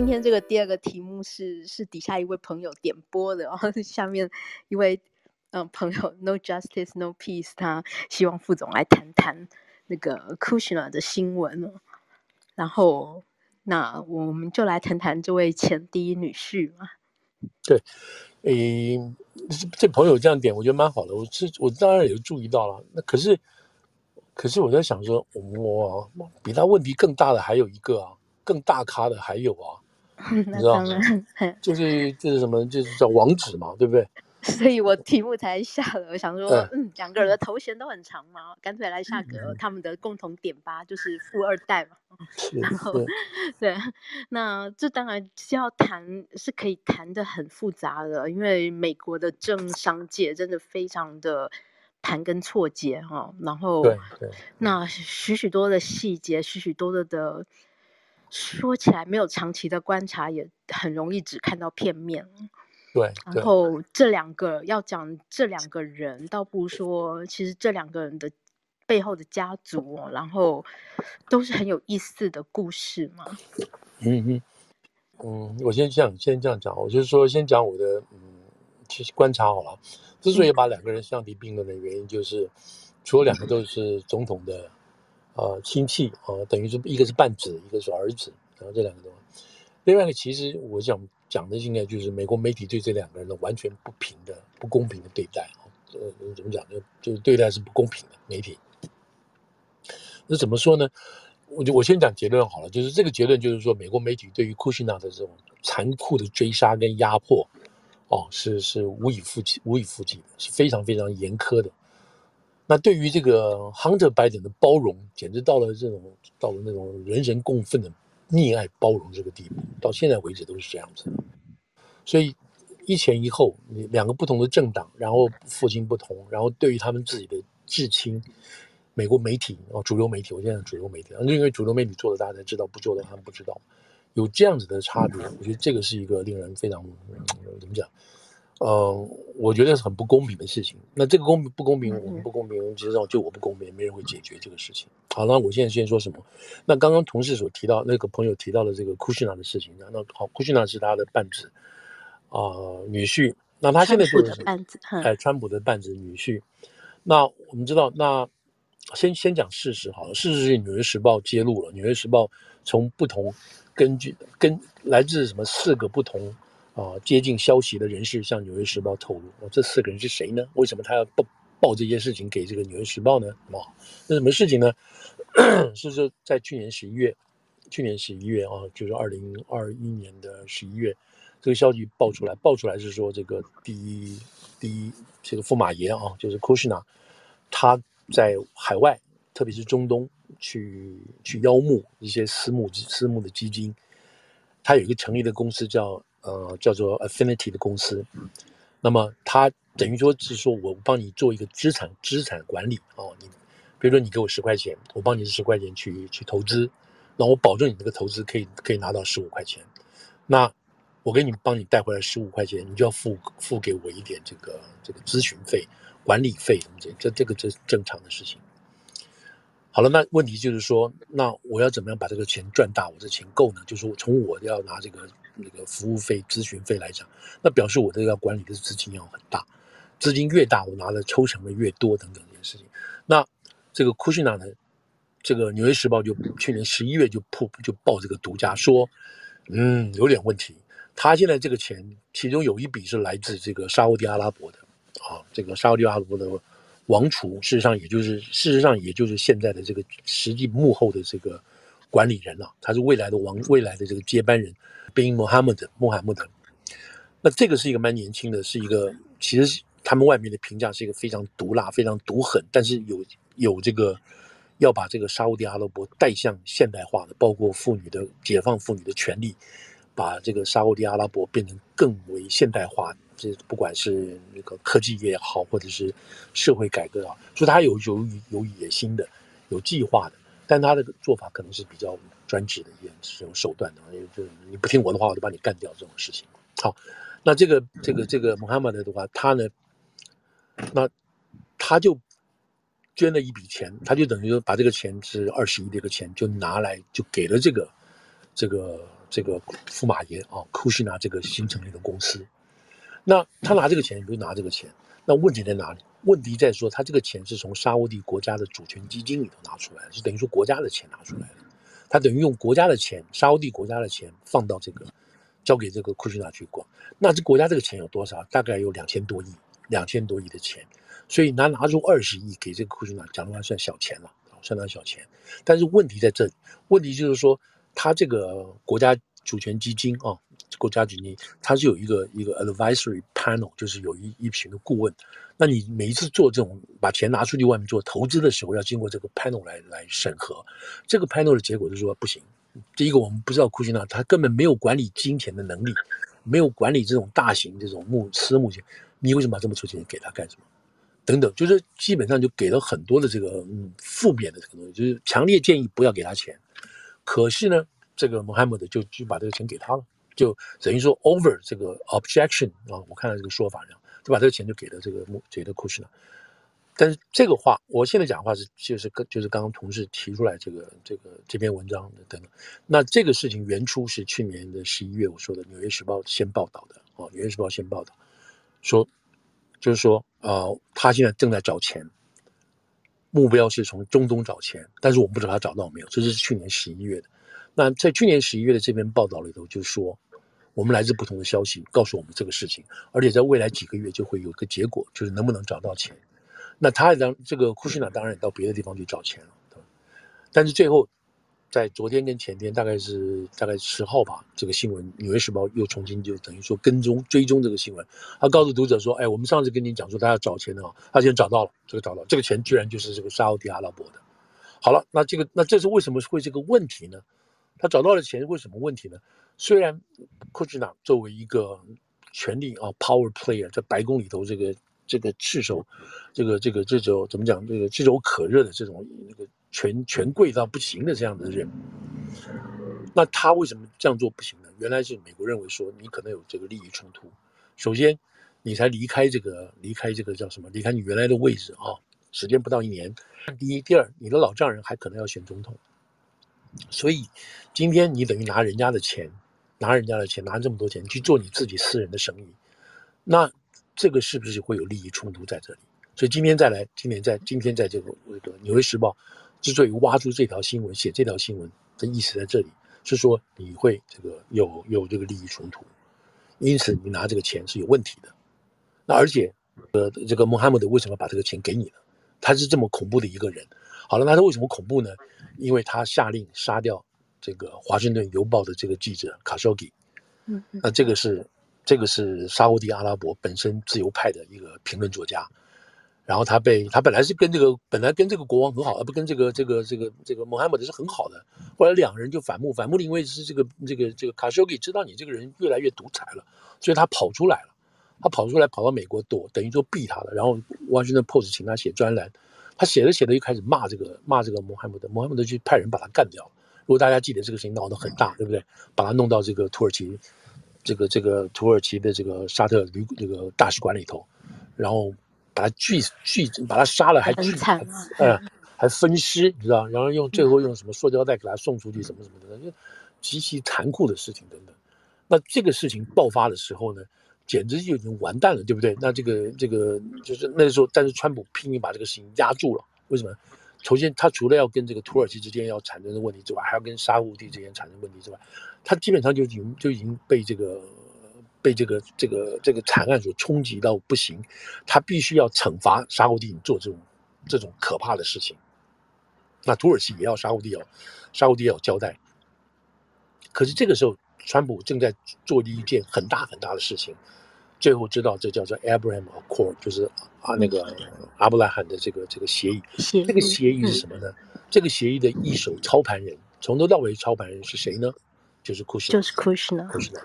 [0.00, 4.30] 今天这个第二个题目是是底下一位朋友点播的，然后下面
[4.68, 4.98] 一位
[5.50, 9.46] 嗯朋友 No Justice No Peace，他希望副总来谈谈
[9.88, 11.74] 那个 Kushner 的新闻，
[12.54, 13.24] 然后
[13.62, 16.88] 那我们就来谈谈这位前第一女婿嘛。
[17.62, 17.82] 对，
[18.40, 18.98] 诶，
[19.76, 21.14] 这朋友这样点，我觉得蛮好的。
[21.14, 23.38] 我是我当然也注意到了，那可是
[24.32, 26.08] 可是我在想说，哇，
[26.42, 28.16] 比他问题更大的还有一个啊。
[28.42, 29.78] 更大咖的还有啊，
[30.32, 30.98] 你知道吗？
[31.60, 34.08] 就是就是什么，就是叫网址嘛，对不对？
[34.42, 41.98] 所以我题目才下了，我想说，嗯，两个人的头衔都很长嘛，干脆来下个他们的共同点吧，就是富二代嘛。
[42.54, 42.94] 然后
[43.58, 43.76] 对，
[44.30, 51.50] 那这当然是要谈，是可以谈的很复杂的，因为美国的政商界真的非常的
[52.00, 53.34] 盘根错节哈。
[53.40, 57.44] 然后对对，那许许多的细节，许许多多的。
[58.30, 62.26] 说起来没有长期的观察，也很容易只看到片面。
[62.94, 68.30] 对，然后这两个要讲这两个人，倒不如说，其实这两个人的
[68.86, 70.64] 背后的家族，然后
[71.28, 73.24] 都是很有意思的故事嘛。
[74.00, 74.42] 嗯嗯
[75.22, 78.18] 嗯，我先这样先这样讲，我就是说先讲我的嗯，
[78.88, 79.78] 其实观察好了，
[80.20, 82.48] 之所以把两个人相提并论的原因，就是
[83.04, 84.70] 除了两个都是总统的。
[85.40, 89.42] 呃，亲戚啊、呃，等于是一个是半子，一个是儿子，然后这两个东西。
[89.84, 95.64] 另外一个，其实我想讲的应该就是美国媒体对这两个人的完全不平的、不公平的对待啊。
[95.94, 96.78] 呃，怎么讲呢？
[97.00, 98.58] 就是对待是不公平的媒体。
[100.26, 100.86] 那怎么说呢？
[101.48, 105.30] 我就我先讲结论好了，就是这个结论就是说，美国媒体对于库什纳的这种
[105.62, 107.48] 残酷的追杀跟压迫，
[108.08, 111.70] 哦，是是无以复及、无以复及的，是非常非常严苛的。
[112.70, 116.00] 那对于这个 Hunter Biden 的包容，简直到了这种
[116.38, 117.90] 到了那种人神共愤的
[118.30, 121.12] 溺爱包容这个地步，到现在为止都是这样子。
[122.06, 122.32] 所以
[122.86, 123.52] 一前一后，
[123.90, 127.36] 两个不同的政党，然后父亲不同，然后对于他们自己的
[127.66, 128.22] 至亲，
[128.94, 133.60] 美国媒体啊，主流媒体，我现在主流媒体，因为主流媒体做的大家才知道，不做的他们不知道，
[134.14, 136.80] 有这样子的差别，我觉得这个是一个令人非常
[137.58, 137.88] 怎么讲？
[138.60, 140.76] 呃，我觉得是很不公平的事情。
[140.92, 144.86] 那这个公平不公平，我们不公平，其实就我不公平，没人会解决这个事情。
[145.14, 146.18] 好，那我现在先说什么？
[146.66, 151.50] 那刚刚同事所提到那个朋友提到的这个库什纳的事情，那好，库什纳是他的半子
[152.28, 153.34] 啊、呃，女婿。
[153.60, 156.42] 那他现在就是半子，哎，川普的半子女婿。
[157.02, 158.28] 那我们知道，那
[158.94, 160.14] 先先讲事实好了。
[160.14, 162.24] 事实是《纽约时报》揭露了，《纽约时报》
[162.62, 163.32] 从不同
[163.74, 166.20] 根据跟来自什么四个不同。
[166.74, 170.46] 啊，接近消息的人士向《纽约时报》透露，这四个人是谁呢？
[170.54, 171.24] 为什么他要报
[171.58, 173.28] 报这件事情给这个《纽约时报》呢？
[173.50, 173.58] 啊，
[174.06, 174.72] 那什么事情呢？
[175.74, 177.14] 是说在去年十一月，
[177.70, 180.96] 去年十一月啊，就是二零二一年的十一月，
[181.42, 184.18] 这个消息爆出来，爆出来是说这个第一
[184.60, 184.92] 第一
[185.22, 186.82] 这个驸马爷啊，就是 Kushner，
[187.50, 187.76] 他
[188.12, 188.98] 在海外，
[189.34, 193.74] 特别是中东去去邀募一些私募私募的基金，
[194.62, 196.00] 他有一个成立的公司叫。
[196.22, 198.04] 呃，叫做 Affinity 的公司，
[198.82, 203.26] 那么他等于说是说我帮你做一个资产资产管理哦，你
[203.78, 206.70] 比如说你给我十块钱，我帮你十块钱去去投资，
[207.16, 209.64] 那我保证你这个投资可以可以拿到十五块钱，
[210.26, 210.52] 那
[211.02, 215.66] 我给你帮你带回来十五块钱，你就要付付给我一点这个这个咨询费、
[216.04, 218.38] 管理费什么这这这个这正常的事情。
[219.70, 222.88] 好了，那问题就是说，那我要怎么样把这个钱赚大？
[222.90, 223.62] 我这钱够呢？
[223.66, 225.08] 就是说从我要拿这个。
[225.42, 227.08] 那个服务费、咨询费来讲，
[227.42, 229.46] 那表示我这个要管理的资金要很大，
[229.98, 232.66] 资金越大，我拿的抽成的越多，等等这些事情。
[233.06, 233.26] 那
[233.72, 234.46] 这个库什纳呢，
[235.22, 238.88] 这个《纽约时报》就去年十一月就破就报这个独家，说，
[239.48, 240.54] 嗯，有点问题。
[240.96, 244.58] 他现在这个钱，其中有一笔是来自这个沙乌地阿拉伯的，
[245.02, 246.28] 啊，这个沙乌地阿拉伯的
[246.86, 251.42] 王储，事实上也就是事实上也就是现在的这个实际幕后的这个
[251.90, 254.54] 管理人，啊，他是未来的王，未来的这个接班人。
[254.92, 256.26] Bin Mohammed 穆罕默德，
[257.20, 263.04] 那这个是一个蛮年轻的，是一个其实他们外面的评价是一个非常毒辣、非常毒狠，但是有
[263.36, 263.96] 有这个
[264.58, 269.32] 要把这个沙乌地阿拉伯带向现代化的，包括妇女的解放、妇女的权利，
[269.94, 272.92] 把这个沙乌地阿拉伯变成更为现代化。
[273.16, 275.94] 这不管是那个科技也好，或者是
[276.34, 279.08] 社会改革啊，所以他有有有野心的、
[279.50, 280.16] 有计划的，
[280.50, 281.96] 但他的做法可能是比较。
[282.30, 282.86] 专制的一
[283.18, 286.24] 种手段的，因为就你不听我的话，我就把你干掉这种事情。
[286.62, 286.76] 好，
[287.24, 289.48] 那这个这个这个穆罕默德的话，他呢，
[290.72, 290.88] 那
[291.58, 291.98] 他就
[292.94, 297.68] 捐了一笔钱，他就等于说把这个钱是二十亿的一个钱，就拿来就给了这个
[298.32, 298.80] 这个
[299.10, 302.24] 这个驸马爷啊，库什纳这个新成立的公司。
[303.02, 304.70] 那他拿这个钱，你不是拿这个钱。
[305.04, 305.80] 那问题在哪里？
[306.04, 311.34] 问题在说，他这个钱是从沙乌地国家的主权基金里头拿出来的，是等于说国家的钱拿出来的。
[311.88, 314.86] 他等于用国家的钱，沙乌地国家的钱放到这个，
[315.44, 316.66] 交给这个库什纳去管。
[316.98, 318.22] 那这国家这个钱有多少？
[318.30, 319.26] 大概有两千多亿，
[319.68, 320.64] 两千多亿的钱。
[321.08, 324.10] 所以拿拿出二十亿给这个库什纳，讲的话算小钱了，
[324.40, 325.06] 算当小钱。
[325.44, 326.32] 但是问题在这里，
[326.68, 327.38] 问题就是说，
[327.74, 330.16] 他这个国家主权基金啊。
[330.58, 334.94] 国家基金，它是有一个一个 advisory panel，就是有一一群的顾问。
[335.36, 340.44] 那你每一次做这种把钱拿出去外面做投资的时候，要经过这个 panel 来来审核。
[340.86, 342.22] 这个 panel 的结果就是说不行。
[342.76, 345.72] 第一个，我们不知道库什纳他根本没有管理金钱的能力，
[346.24, 348.62] 没有管理这种大型这种募私募钱，
[348.98, 350.42] 你为什么把这么多钱给他干什么？
[351.06, 356.38] 等等，就是基本上就给了很多的这个嗯负面的这个东西，就是强烈建议不要给他钱。
[357.04, 357.64] 可是呢，
[357.96, 359.84] 这个穆罕默德就就把这个钱给他了。
[360.16, 365.88] 就等于说，over 这个 objection 啊，我看到这个说法这样，就把这个钱就给了这个穆给了库什纳。
[366.76, 372.30] 但是这个话，我现在讲话是就是跟就是刚刚同事提出来这个这个这篇文章的等等。
[372.66, 377.94] 那这个事情原初是去年的十一月我说的，《纽约时报》先报道的啊，《纽约时报》先报道
[378.62, 378.88] 说，
[379.60, 381.84] 就是说啊、他现在正在找钱，
[383.10, 387.08] 目标是从中东找钱，但是我们不知道他找到没有，这是去年十一月的。
[387.54, 389.98] 那在去年十一月的这篇报道里头就说。
[390.52, 395.96] 我们来自不同的消息告诉我们这个事情，而且在未来几个月就会有个结果，就是能不能找到钱。
[396.58, 399.30] 那他当这个库什纳当然也到别的地方去找钱了，
[400.32, 400.88] 但是最后
[401.50, 407.86] 在昨天跟前天，大概是大概十号吧，这个新闻《纽约时报》又重新就等于说跟踪追踪这个新闻，
[408.20, 413.92] 他告诉读者说：“哎，我们上次跟你讲说他要找钱的啊，他现在找到了，这个找到这个钱居然就是这个沙乌地阿拉伯的。”
[414.60, 417.00] 好了，那这个那这是为什么会这个问题呢？
[417.60, 418.96] 他找到了钱，为什么问题呢？
[419.36, 419.80] 虽然
[420.32, 421.60] 库什纳作为一个
[422.12, 424.54] 权力啊 power player，在白宫里头这个
[424.86, 425.64] 这个炙手，
[426.12, 427.46] 这个这个这种怎么讲？
[427.46, 431.48] 这个炙手可热的这种那个权权贵到不行的这样的人，
[432.94, 434.48] 那他为什么这样做不行呢？
[434.58, 437.10] 原来是美国认为说你可能有这个利益冲突。
[437.56, 437.98] 首先，
[438.42, 440.48] 你才离开这个离开这个叫什么？
[440.50, 441.76] 离开你原来的位置啊，
[442.10, 442.94] 时间不到一年。
[443.38, 445.56] 第一，第二，你的老丈人还可能要选总统，
[446.70, 447.06] 所以
[447.54, 449.10] 今天你等于拿人家的钱。
[449.62, 452.26] 拿人家的钱，拿这么多钱去做你自己私人的生意，
[453.04, 453.30] 那
[453.76, 455.58] 这个是不是会有利益冲突在这里？
[455.94, 457.94] 所以今天再来，今天在今天在这个
[458.24, 458.88] 这个《纽约时报》
[459.42, 462.46] 之所以挖出这条新闻，写这条新闻的意思在这里，
[462.84, 465.62] 是说你会这个有有这个利益冲突，
[466.38, 468.08] 因此你拿这个钱是有问题的。
[468.86, 469.30] 那而且，
[469.72, 471.72] 呃，这个穆罕默德为什么把这个钱给你呢？
[472.18, 473.46] 他是这么恐怖的一个人。
[473.90, 474.90] 好了，那他为什么恐怖呢？
[475.36, 476.84] 因为他下令杀掉。
[477.22, 479.70] 这个《华盛顿邮报》的这个记者卡舒吉，
[480.24, 481.28] 嗯，那这个是
[481.66, 485.28] 这个是沙乌地阿拉伯本身自由派的一个评论作家，
[486.06, 491.22] 然后他被他本来是跟这个本来跟这个国王很好，而不跟这个这个这个这个穆罕默德是很好的，
[491.58, 496.24] 后来两人就反目，反目的因为是这个这个这个卡舒吉知道你这个人越来越独裁了，
[496.58, 497.54] 所以他跑出来了，
[498.00, 500.38] 他跑出来跑到美国躲，等于说避他了，然后
[500.72, 502.10] 《华盛顿 Post》请他写专栏，
[502.60, 506.30] 他写着写着又开始骂这个骂这个穆罕默德，穆罕默德就派人把他干掉了。
[506.66, 508.44] 如果大家记得这个事情闹得很大，对不对？
[508.74, 509.98] 把他弄到这个土耳其，
[510.62, 514.04] 这个这个土耳其的这个沙特旅这个大使馆里头，
[514.56, 514.92] 然后
[515.32, 518.20] 把他锯锯，把他杀了还锯，还嗯，
[518.58, 519.66] 还分尸，你知道？
[519.68, 522.54] 然后用最后用什么塑胶袋给他送出去，什么什么的，就
[523.00, 524.54] 极其残酷的事情等等。
[525.08, 526.82] 那这个事情爆发的时候呢，
[527.26, 528.76] 简直就已经完蛋了，对不对？
[528.80, 533.14] 那这个这个就是那时候，但是川普拼命把这个事情压住了，为什么？
[533.62, 538.18] 首先，他除了要跟这个土耳其之间要产生的问题之外，还要跟沙乌地之间产生问题之外，
[538.64, 540.58] 他基本上就已经就已经被这个
[541.42, 544.24] 被这个这个这个惨案所冲击到不行，
[544.66, 546.80] 他必须要惩罚沙乌地做这种
[547.28, 548.34] 这种可怕的事情。
[549.44, 550.60] 那土耳其也要沙乌地要
[551.12, 551.98] 沙乌地要交代。
[553.32, 553.94] 可是这个时候，
[554.30, 554.94] 川普正在
[555.26, 556.94] 做的一件很大很大的事情。
[557.58, 560.72] 最后知道这叫做 Abraham Accord，就是啊那个
[561.16, 562.62] 阿布拉罕的这个这个协议。
[562.76, 564.08] 这个协议是什么呢？
[564.08, 567.90] 嗯、这个协议的一手操盘人，从头到尾操盘人是谁呢？
[568.44, 569.00] 就是库什纳。
[569.00, 569.68] 就是库什呢。
[569.72, 570.00] 库什纳。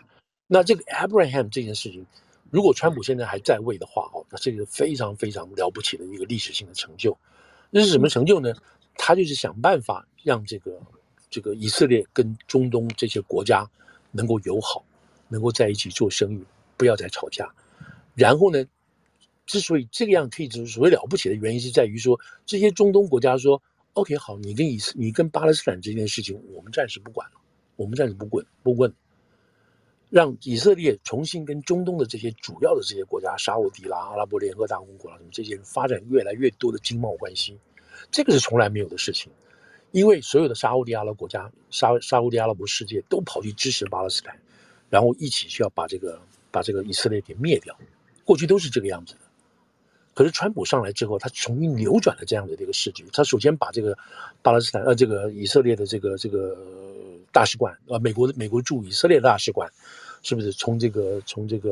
[0.48, 2.03] 那这个 Abraham 这件事情，
[2.50, 7.15] 如果川普现在还在位的话，哦，那是一个非常非常了不起的一个历史性的成就。
[7.70, 8.51] 那是什么成就呢？
[8.96, 10.82] 他就是想办法让这个
[11.29, 13.70] 这个以色列跟中东这些国家
[14.15, 14.84] 能够友好，
[15.27, 16.43] 能够在一起做生意。
[16.77, 17.50] 不要再吵架，
[18.15, 18.65] 然后呢，
[19.45, 27.38] 之所以这个样可以就是所谓了不起的原因，是在于说这些中东国家说，OK 好，你跟以色你跟巴勒斯坦这件事情，我们暂时不管了，
[27.77, 28.93] 我们暂时不问不问，
[30.10, 37.57] 让以色列重新跟中东的这些主要的这些国家，沙乌地啦、阿拉伯联合大公国啦什么这些人发展越来越多的经贸关系，
[38.12, 39.31] 这个是从来没有的事情。
[39.95, 44.37] 因为所有的沙乌地阿拉伯国家、沙沙乌地阿拉伯世界都跑去支持巴勒斯坦，
[44.89, 46.19] 然后一起需要把这个
[46.51, 47.73] 把这个以色列给灭掉。
[48.25, 49.21] 过去都是这个样子的。
[50.13, 53.05] 可是川普上来之后，他重新扭转了这样的这个视局。
[53.13, 53.97] 他首先把这个
[54.41, 56.57] 巴勒斯坦呃这个以色列的这个这个
[57.31, 59.71] 大使馆呃美国的美国驻以色列大使馆，
[60.23, 61.69] 是不是从这个从这个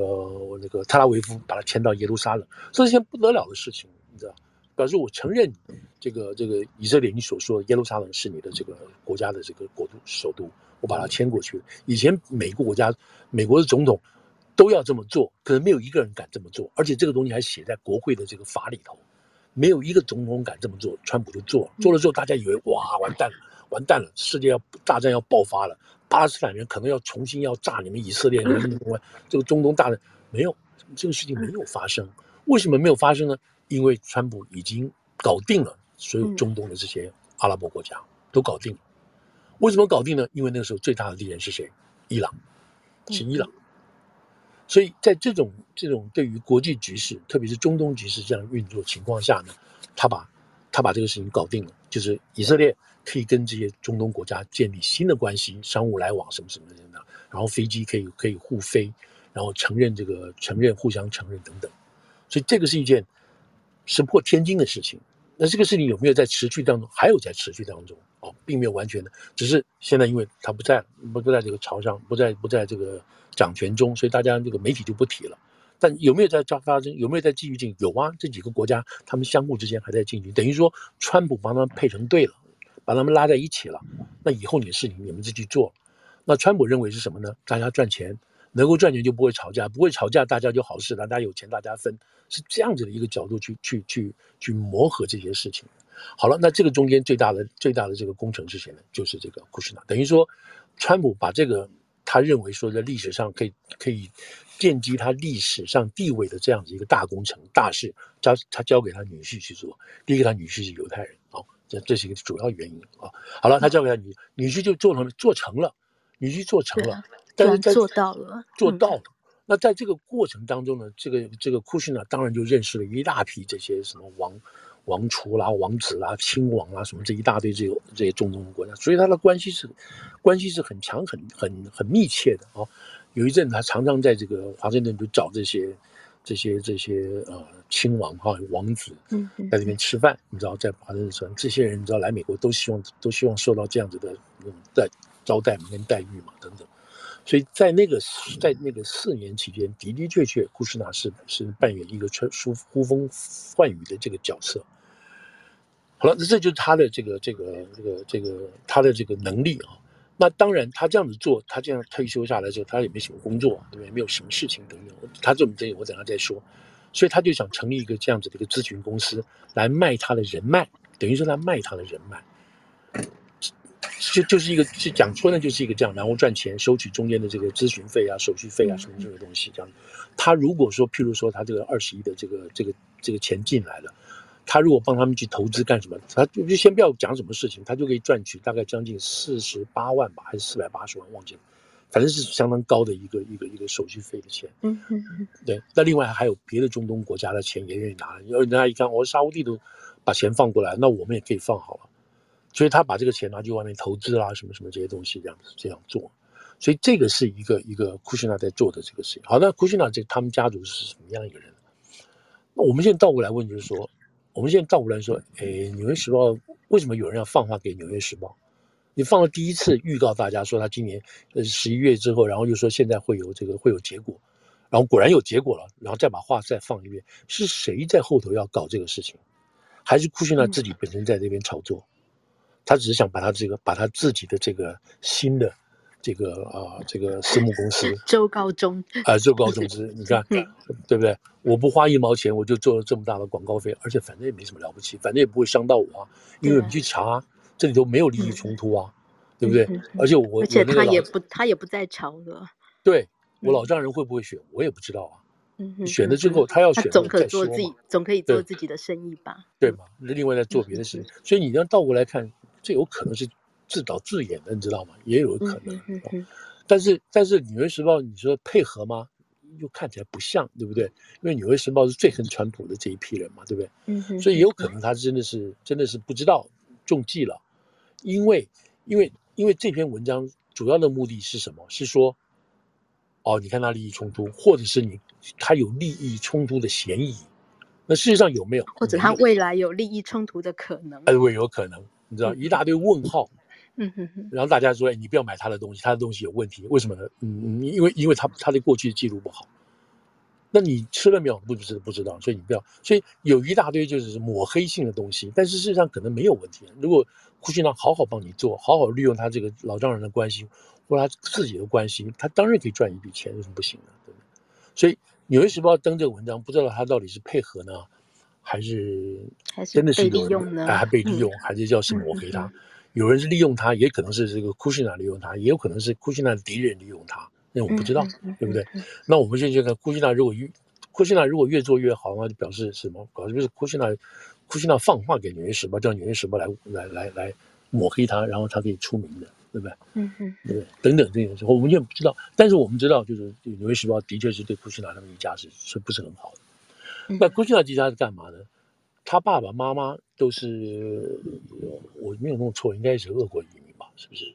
[0.62, 2.48] 那个特拉维夫把它迁到耶路撒冷？
[2.72, 4.34] 这是件不得了的事情，你知道。
[4.76, 5.52] 表示我承认，
[6.00, 10.50] 这个这个以色列你所说的耶路撒冷是你的这个国家的这个国都首都，
[10.82, 11.62] 我把它迁过去。
[11.86, 12.94] 以前每个国家，
[13.30, 14.00] 美国的总统
[14.56, 18.98] 都要这么做，可能没有一个人敢这么做，而且这个东西还写在国会的这个法里头，
[19.54, 23.36] 没有一个总统敢这么做，川普就做了，做了之后大家以为哇完蛋了，
[23.70, 25.78] 完蛋了，世界要大战要爆发了，
[26.10, 28.80] 巴勒斯坦人可能要重新要炸你们以色列人，
[29.30, 30.00] 这个中东大战
[30.32, 30.56] 没有，
[30.96, 32.08] 这个事情没有发生，
[32.46, 33.38] 为什么没有发生呢？
[33.74, 38.00] 因为川普已经搞定了所有中东的这些阿拉伯国家，
[38.32, 38.80] 都搞定了。
[39.58, 40.28] 为什么搞定呢？
[40.32, 41.72] 因为那个时候最大的敌人是谁？
[42.08, 42.32] 伊朗，
[43.10, 43.50] 是伊朗。
[44.68, 49.52] 所以在这种这种对于国际局势，特别是中东局势这样运作情况下呢，
[49.96, 50.30] 他把
[50.72, 56.76] 他把这个事情搞定了，就是以色列可以跟这些中东国家建立新的关系，商务来往什么什么的，
[57.32, 58.94] 然后飞机可以可以互飞，
[59.34, 61.72] 然后承认这个承认互相承认等等。
[62.30, 63.04] 所以这个是一件。
[63.86, 65.00] 石破天惊的事情，
[65.38, 66.90] 那这个事情有没有在持续当中？
[66.94, 73.04] 还有在持续当中哦，并没有完全的，只是现在因为他不在了，不不在这个朝上，不在不在这个
[73.36, 75.38] 掌权中，所以大家这个媒体就不提了。
[75.80, 76.96] 但有没有在发生？
[76.98, 77.76] 有没有在继续进？
[77.80, 82.34] 有啊，这几个国家他们相互之间还在进行，等于说川普帮他们配成队了，
[82.86, 83.82] 把他们拉在一起了。
[84.24, 85.74] 那以后你的事情你们自己做。
[86.24, 87.34] 那川普认为是什么呢？
[87.46, 88.18] 大家赚钱。
[88.54, 91.94] 能够赚钱就不会吵架，不会吵架大家就好事了，大家有钱大家分，
[92.30, 95.66] 是这样子的一个角度去去去去磨合这些事情。
[96.18, 98.80] 好了，那这个中间最大的最大的这个工程是谁呢？
[98.92, 99.84] 就是这个库什纳。
[99.86, 100.28] 等于说，
[100.78, 101.70] 川普把这个
[102.06, 104.10] 他认为说在历史上可以可以
[104.60, 109.78] 奠基他历史上地位的这样子一个大工程大事，交他交给他女婿去做。
[110.06, 113.10] 第一个，他女婿是犹太人，好，这这是一个主要原因啊。
[113.42, 115.74] 好了，他交给他女女婿就做成做成了，
[116.18, 117.04] 女婿做成了。
[117.36, 119.02] 但是做到了，做到了。
[119.46, 124.32] 那在这个过程当中呢，这个这个库什纳当然就认识了一大批这些什么王
[124.86, 129.70] 王储啦、王子啦、亲王啦什么这一大堆这个这些中东国家，所以他的关系是
[130.22, 132.68] 关系是很强、很很很密切的啊。
[133.14, 135.76] 有一阵他常常在这个华盛顿就找这些
[136.24, 138.96] 这些这些呃亲王哈王子
[139.52, 144.88] 在那边吃饭，你知道在华盛顿这些人你知道来美国都希望都希望受到这样子的那种待
[145.26, 146.66] 招待嘛跟待遇嘛等等。
[147.26, 148.00] 所以在那个
[148.40, 153.10] 在那个四年期间的的确确，库什纳是是扮演一个传书呼风
[153.56, 154.64] 唤雨的这个角色。
[155.98, 159.80] 好了，那这就是他的这个这个这个这个他的这个能力啊。
[160.18, 163.90] 那当然，他这样子做，他这样退休下来之后，他也没什么工作，对不对？
[163.90, 164.96] 没有什么事情等等。
[165.22, 166.42] 他这么这，我等下再说。
[166.92, 169.26] 所以他就想成立一个这样子的一个咨询公司，
[169.56, 172.24] 来卖他的人脉，等于说他卖他的人脉。
[174.12, 179.72] 就就是一个，就讲穿了，就是一个这样，然后赚钱，收取中间的这个咨询费啊、手续费啊什么这个东西，这样。
[180.18, 183.94] 他如果说，譬如说，他这个二十亿的这个这个这个钱进来了，
[184.46, 191.40] 他如果帮他们去投资干什么，他就就先不要讲什么事情，他就可以赚取大概将近四十八万吧，还是四百八十万，忘记了，
[191.90, 194.50] 反正是相当高的一个一个一个手续费的钱。
[194.62, 199.58] 嗯嗯对，那另外还有别的中东国家的钱也愿意拿，因为人家一看，我沙乌地都
[200.04, 201.90] 把钱放过来，那我们也可以放好了。
[202.54, 206.10] 所以他把这个钱拿去外面投资啦，什么什么这些东西，这样子这样做。
[206.60, 209.24] 所以这个是一个一个库什纳在做的这个事情。
[209.26, 211.52] 好，那库什纳这他们家族是什么样一个人？
[212.54, 213.90] 那我们现在倒过来问，就是说，
[214.32, 215.46] 我们现在倒过来说，哎，
[215.76, 216.30] 《纽约时报》
[216.70, 218.28] 为什么有人要放话给《纽约时报》？
[218.94, 221.02] 你放了第一次预告大家说他今年
[221.34, 224.16] 呃十一月之后，然后又说现在会有这个会有结果，
[224.70, 229.16] 然后果然有结果了，然后再把话再放一遍，是谁在后头要搞这个事情？
[229.84, 231.84] 还是库什纳自己本身在这边炒作？
[232.66, 235.54] 他只是想把他这个，把他自己的这个新的
[236.02, 240.24] 这个啊、呃，这个私募公司 周高中啊，周高中资，你看，
[240.88, 241.18] 对不对？
[241.42, 246.08] 我不花一毛钱，我就做了这么大的广告费，而且反正也没什么了不起，反正也不会伤到我啊，
[246.42, 247.24] 因为你去查，
[247.58, 248.94] 这里头没有利益冲突啊，
[249.40, 249.68] 对不对？
[250.00, 252.42] 而且我而且他也不他也不在朝的，
[252.82, 253.08] 对
[253.42, 255.20] 我老丈人会不会选，我也不知道啊。
[255.58, 259.46] 嗯，选了之后他要选，总可做自己，总可以做自己的生意吧？
[259.60, 259.86] 对嘛？
[260.00, 262.32] 另外再做别的事情，所以你要倒过来看。
[262.64, 263.30] 这有可能是
[263.68, 264.96] 自导自演的，你知道吗？
[265.06, 265.76] 也有可能。
[265.88, 266.26] 嗯嗯、
[266.66, 269.08] 但是但是《纽约时报》你说配合吗？
[269.60, 270.86] 又看起来不像，对不对？
[271.22, 273.70] 因为《纽约时报》是最恨川普的这一批人嘛，对不对？
[273.86, 274.20] 嗯哼。
[274.20, 276.48] 所以也有可能他真的是真的是不知道
[276.86, 277.40] 中计了，
[278.02, 278.48] 因为
[278.86, 281.66] 因为因为这篇文章主要的目的是什么？
[281.70, 282.16] 是说，
[283.22, 285.00] 哦，你看他利益冲突，或者是你
[285.38, 287.16] 他有利益冲突的嫌疑。
[287.86, 288.66] 那事实上有没有？
[288.78, 291.04] 或者他未来有利益冲突的可能？
[291.06, 293.28] 哎，会有可能，你知道，一大堆问号。
[293.76, 294.30] 嗯哼哼。
[294.32, 297.10] 然后大家说，哎，你不要买他的东西，他的东西有问题，为什么呢？
[297.22, 299.48] 嗯，因为因为他他的过去的记录不好。
[300.52, 301.40] 那你吃了没有？
[301.40, 302.64] 不知不知道，所以你不要。
[302.84, 306.66] 所以有一大堆就是抹黑性的东西，但是事实上可能没有问题。
[306.80, 307.06] 如果
[307.40, 310.48] 库逊纳好好帮你做，好好利用他这个老丈人的关系
[310.88, 313.92] 或他自己的关系，他当然可以赚一笔钱，为什么不行呢？
[314.06, 314.26] 对不对？
[314.76, 314.98] 所以。
[315.28, 317.72] 《纽约时报》登这个文章，不知道他到底是配合呢，
[318.44, 319.18] 还是
[319.66, 322.44] 真的是有人哎，还被利用，还是叫是抹黑他？
[322.44, 322.54] 嗯、
[322.94, 327.28] 有人是利用他，也可能是这个库逊纳利用他，也有可能是库逊纳的敌人利用他。
[327.52, 328.62] 那我不知道，嗯、对不对？
[328.74, 330.48] 嗯、那我们现在就看库逊纳，如果越
[330.92, 333.08] 库逊纳如果越做越好，那就表示什么？
[333.16, 333.88] 表示就是库逊纳
[334.46, 337.34] 库逊纳放话给《纽约时报》，叫《纽约时报》来来来来
[337.72, 339.28] 抹黑他，然后他可以出名的。
[339.54, 339.74] 对不对？
[339.94, 340.66] 嗯嗯，对对？
[340.82, 342.18] 等等这些事，我们也不知道。
[342.36, 346.40] 但是我们知道，就是《纽约时报》的确是对库逊纳他们一家是是不是很好的。
[347.10, 348.46] 嗯、那库逊纳这家是干嘛的？
[349.06, 351.20] 他爸爸妈妈都是，
[352.02, 353.88] 我没有弄错，应该是俄国移民吧？
[353.96, 354.34] 是不是？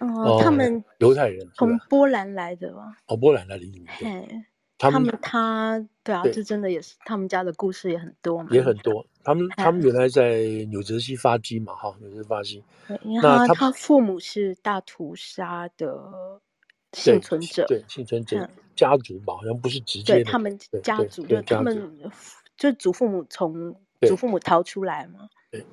[0.00, 2.96] 哦，他们犹太人从波兰来的吧？
[3.06, 3.86] 哦，波兰来的移民。
[4.00, 4.44] 对。
[4.78, 9.06] 他们他对啊，这真的也是他们家的故事也很多嘛，也很多。
[9.22, 12.64] 他们他们原来在纽泽西发迹嘛，哈，纽泽西发迹。
[13.22, 16.10] 那他父母是大屠杀的
[16.92, 20.24] 幸存者，对幸存者家族吧，好像不是直接的。
[20.24, 21.98] 他们家族，就他们
[22.56, 25.28] 就祖父母从祖父母逃出来嘛。
[25.50, 25.64] 对，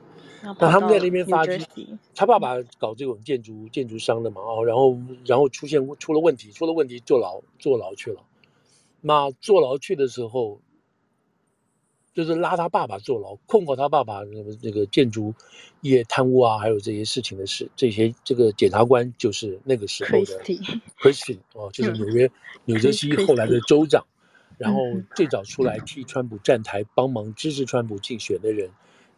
[0.42, 1.98] 那他们在那边发迹。
[2.16, 8.22] 他爸爸搞这种建筑建筑商的嘛，哦，然后然后出现出了问题，出了问题坐牢坐牢去了。
[9.02, 10.62] 那坐牢去的时候，
[12.20, 15.34] 就是拉他爸爸坐牢，控告他爸爸那个那个建筑
[15.80, 20.38] 业贪污啊，还有这些事情的事，这些这个检察官就是那个时候的
[21.02, 22.30] Christie 哦，就是纽约
[22.66, 24.06] 纽泽西后来的州长，
[24.58, 24.82] 然后
[25.16, 28.70] 最早出来替川普站台，帮忙支持川普竞选的人，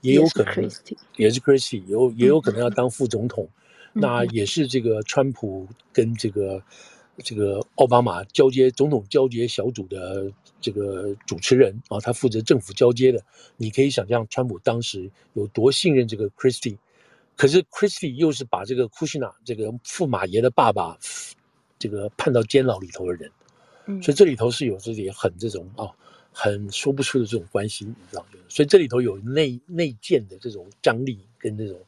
[0.01, 0.69] 也有可能
[1.15, 3.49] 也是 Christie，有也有可能要当副总统，
[3.93, 6.61] 那也是这个川普跟这个。
[7.17, 13.23] 这个奥巴马交接总统交接小组的这个主持人啊，他负责政府交接的。
[13.57, 16.77] 你可以想象，川普当时有多信任这个 Christie，
[17.35, 20.97] 可是 Christie 又是把这个库逊纳这个驸马爷的爸爸
[21.77, 23.31] 这个判到监牢里头的人，
[23.85, 25.91] 嗯，所以这里头是有这些很这种啊，
[26.31, 28.29] 很说不出的这种关系，你知道吗？
[28.47, 31.79] 所以这里头有内内建的这种张力跟这种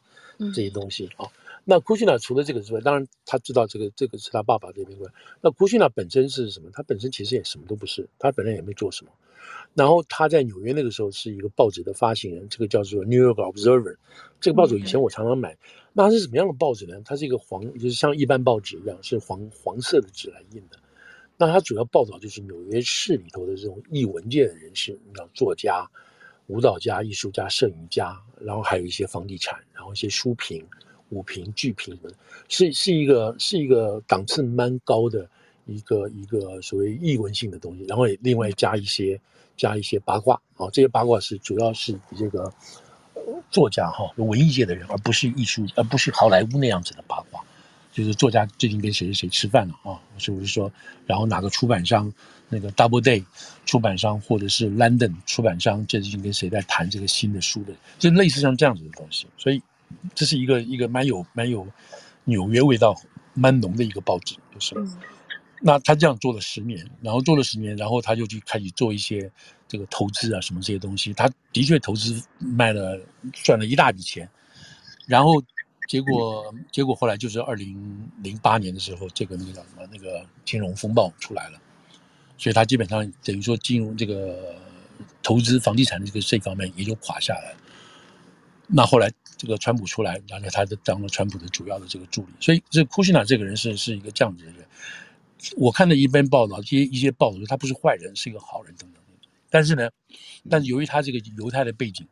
[0.53, 1.25] 这些东西啊。
[1.65, 5.11] 那库逊纳除了这个之外，当然他知道这个这个是他爸爸这边关。
[5.41, 6.69] 那库逊纳本身是什么？
[6.73, 9.11] 他本身其实也什么都不是，他本人也没做什么。
[9.73, 13.93] 然后他在纽约那个时候是一个报纸的发行人，这个叫做《New York Observer》。
[14.39, 15.57] 这个报纸以前我常常买。
[15.93, 17.01] 那它是什么样的报纸呢？
[17.05, 20.77] 它是一个黄，就是像一般报纸一样，是黄黄色的纸来印的。
[21.37, 25.89] 那它主要报道就是纽约市里头的这种艺文界的人士，你知道，作家、
[26.47, 30.65] 舞蹈家、艺术家、摄影家，然后还有一些房地产，然后一些书评。
[31.13, 32.15] 五评、剧评什么的，
[32.49, 35.29] 是是一个是一个档次蛮高的
[35.65, 39.19] 一个一个所谓译文性的东西，然后也另外加一些
[39.55, 42.51] 加一些八卦啊，这些八卦是主要是以这个
[43.51, 47.39] 作家哈，文艺界的人，而不是艺术，而不是好莱坞那样子的八卦，
[47.93, 50.71] 就是作家最近跟谁谁谁吃饭了啊，是不是说，
[51.05, 52.11] 然后哪个出版商
[52.49, 53.23] 那个 Doubleday
[53.65, 59.61] 出版商或者是 London 出版商最近跟谁在谈这个新的书的，就类似像这样子的东西，所以。
[60.15, 61.67] 这是一个一个蛮有蛮有
[62.25, 62.95] 纽约味道
[63.33, 64.75] 蛮浓的一个报纸，就是。
[65.65, 69.31] 那他这样做了十年，然后做了十年，然后他就去开始做一些
[69.65, 71.13] 这个投资啊什么这些东西。
[71.13, 72.99] 他的确投资卖了
[73.31, 74.29] 赚了一大笔钱，
[75.07, 75.41] 然后
[75.87, 81.57] 结果结果后来就是二零零八年的时候，这个那个叫什么那个金融风暴出来了，
[82.37, 84.53] 所以他基本上等于说金融这个
[85.21, 87.55] 投资房地产的这个这方面也就垮下来。
[88.67, 94.65] 那后来这个川普出来，然后他就当了川普的主要的这个助理，所以这库逊纳这个人是是一个这样子的人。
[95.57, 99.01] 我看的一篇报道，一些一些报道，他不是坏人，是一个好人等等。
[99.49, 99.89] 但是呢，
[100.49, 102.07] 但是由于他这个犹太的背景，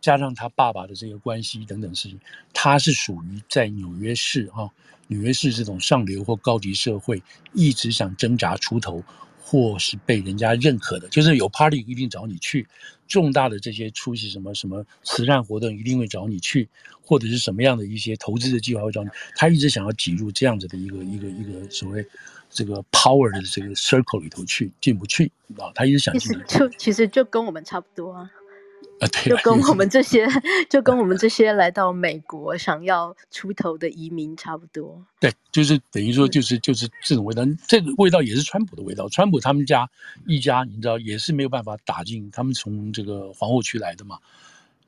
[0.00, 2.20] 加上他爸爸的这个关系等等事情，
[2.52, 4.70] 他是属于在纽约市哈，
[5.08, 7.20] 纽约市这种上流或高级社会，
[7.54, 9.02] 一直想挣扎出头，
[9.48, 12.66] 或是被人家认可的，就是有 party 一定找你去，
[13.06, 16.68] 重大的这些出席什么什么慈善活动一定会找你去，
[17.00, 19.10] 或者是什么样的一些投资的计划会找你。
[19.36, 22.04] 他一直想要挤入这样子的一个一个一个所谓
[22.50, 25.70] 这个 power 的这个 circle 里头去，进不去啊？
[25.76, 26.44] 他一直想进去。
[26.48, 28.28] 其实就其实就跟我们差不多啊。
[28.98, 30.26] 啊，对，就跟我们这 些，
[30.70, 35.04] 就跟我们这些来到美国想要出头的移民差不多。
[35.20, 39.08] 对，就是等于说，就是就是这种味道，这个味道也是川普的味道。
[39.08, 39.88] 川普他们家
[40.26, 42.30] 一家，你知道，也是没有办法打进。
[42.30, 44.18] 他们从这个皇后区来的嘛，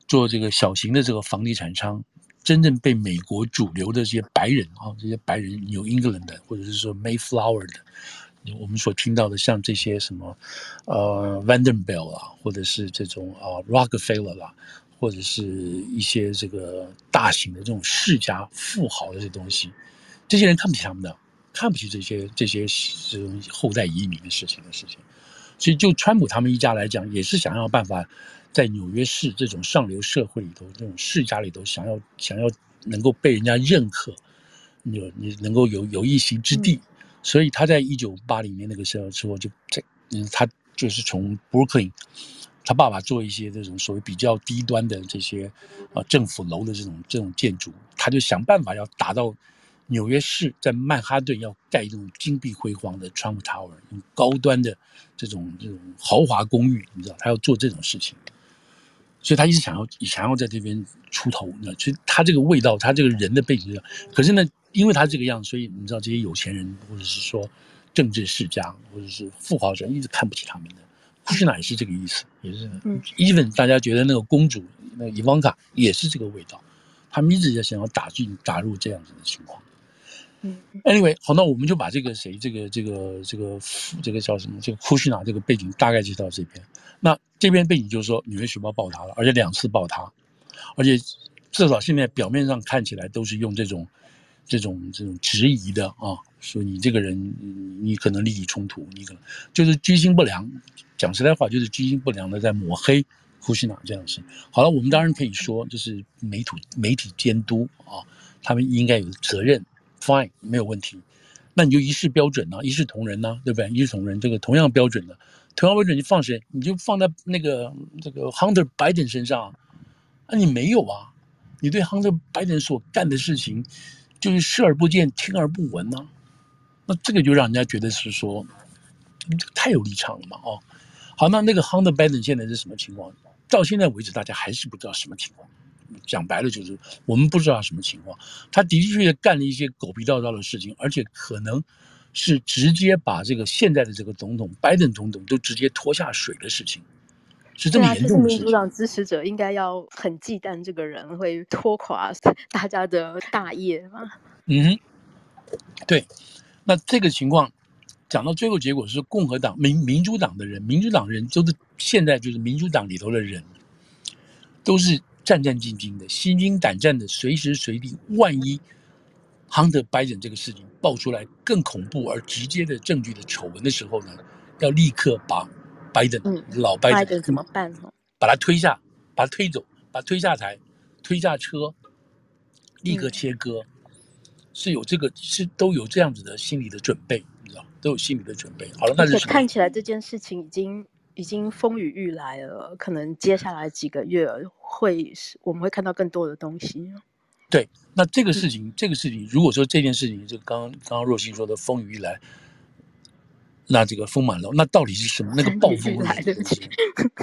[0.07, 2.03] 做这个小型的这个房地产商，
[2.43, 7.79] 真正被美国主流的这些白人啊，这些白人 New England 的，或者是说 Mayflower 的。
[8.59, 10.37] 我们所听到的，像这些什么，
[10.85, 14.53] 呃，Vanderbilt 啊，或者是这种啊，Rockefeller 啦，
[14.99, 19.71] 或者是一些这个大型的这种世家富豪的这东西，
[20.27, 21.15] 这些人看不起他们的，
[21.53, 22.65] 看不起这些这些
[23.09, 24.97] 这种后代移民的事情的事情。
[25.57, 28.07] 所以，就川普他们一家来讲，也是想要办法
[28.53, 32.49] 在纽约市这种上流社会里头，这种世家里头，想要想要
[32.85, 34.15] 能够被人家认可，
[34.83, 36.79] 你你能够有有一席之地。
[37.21, 41.91] 所以他在一九八零年那个时候之后，就在嗯，他就是从 Brooklyn，
[42.63, 45.51] 他爸爸做一些这种所谓比较低端的这些
[45.93, 49.35] 啊政府楼的这种这种建筑，他就想办法要打到
[49.87, 54.77] 纽约市，在曼哈顿要盖这种金碧辉煌的 Trump Tower，用高端的
[55.17, 58.15] 这种这种豪华公寓，你知道他要做这种事情，
[59.21, 63.79] 所以他一直想要想要在这边出头，你知道，所以他这个味道，他这个人的背景，
[64.13, 64.43] 可是呢。
[64.71, 67.49] 因为他这个样，所以你知道这些有钱人，或者是说
[67.93, 70.75] 政治世家，或者是富豪人，一直看不起他们的。
[71.23, 72.69] 库什纳也是这个意思，也是。
[72.83, 74.63] 嗯，even 大家觉得那个公主，
[74.97, 76.59] 那个伊万卡也是这个味道，
[77.11, 79.61] 他们一直在想要打进打入这样子的情况。
[80.41, 83.59] 嗯，anyway，好，那我们就把这个谁，这个这个这个
[84.01, 86.63] 这个叫什么，这个库什纳这个背景大概介绍到这边。
[86.99, 90.11] 那这边背景就是说，《纽约时报》爆他了，而且两次爆他，
[90.77, 90.97] 而且
[91.51, 93.87] 至少现在表面上看起来都是用这种。
[94.49, 97.33] 这种这种质疑的啊，说你这个人，
[97.81, 99.21] 你可能利益冲突，你可能
[99.53, 100.49] 就是居心不良。
[100.97, 103.05] 讲实在话，就是居心不良的在抹黑
[103.39, 104.21] 库什纳这样的事。
[104.51, 108.01] 好了，我们当然可以说，就是媒体媒体监督啊，
[108.41, 109.63] 他们应该有责任
[110.01, 110.99] ，fine 没有问题。
[111.53, 113.69] 那你就一视标准呐、啊，一视同仁呐、啊，对不对？
[113.69, 115.17] 一视同仁，这个同样标准的，
[115.55, 116.41] 同样标准，你放谁？
[116.51, 119.53] 你就放在那个这个 Hunter Biden 身上，
[120.25, 121.13] 啊，你没有啊？
[121.61, 123.63] 你对 Hunter Biden 所干的事情。
[124.19, 126.05] 就是视而不见，听而不闻呢、啊，
[126.85, 128.45] 那这个就让人家觉得是说，
[129.37, 130.59] 这太有立场了嘛，哦，
[131.17, 133.11] 好，那那个 Hunter Biden 现在是什么情况？
[133.47, 135.47] 到现在为止，大家还是不知道什么情况。
[136.05, 138.17] 讲白了就是，我们不知道什么情况。
[138.51, 141.63] 他的的确确干了一些狗屁倒灶的事情，而且可能
[142.13, 146.81] 是直接把这个现在的这个总统拜登总统都直接拖下水的事情。
[147.59, 148.45] 是这么严重的事情。
[148.45, 152.09] 民主党支持者应该要很忌惮这个人会拖垮
[152.51, 154.09] 大家的大业嘛？
[154.45, 154.79] 嗯哼，
[155.85, 156.05] 对。
[156.63, 157.51] 那这个情况
[158.07, 163.43] 讲到最后，结果是共和党、民民主党的人，民主党人都是现在就是民主党里头的人，
[164.63, 168.57] 都是战战兢兢的、心惊胆战的，随时随地，万一
[169.49, 174.17] Hunter Biden 这个事情爆出来更恐怖而直接的证据的丑闻的时候呢，
[174.59, 175.45] 要立刻把。
[175.93, 177.73] 拜登，老拜登怎么办？
[178.19, 178.79] 把他推下，
[179.15, 180.57] 把他推走，把他推下台，
[181.01, 181.73] 推下车，
[182.81, 183.91] 立刻切割，嗯、
[184.53, 188.69] 是有这个，是都有这样子的心理的准备，你知道，都有心理的准备。
[188.77, 196.91] 好了，那是看起来这件事情已经已经风雨欲来了，可能接下来几个月会是我们会看到更多的东西。
[197.49, 202.19] 对，那这个事情，嗯、这个事情，如果说这件事情，就刚刚刚刚若星说的风雨欲来。
[203.71, 205.31] 那这个风满楼，那到底是什么？
[205.35, 206.67] 那个 暴风来的东西？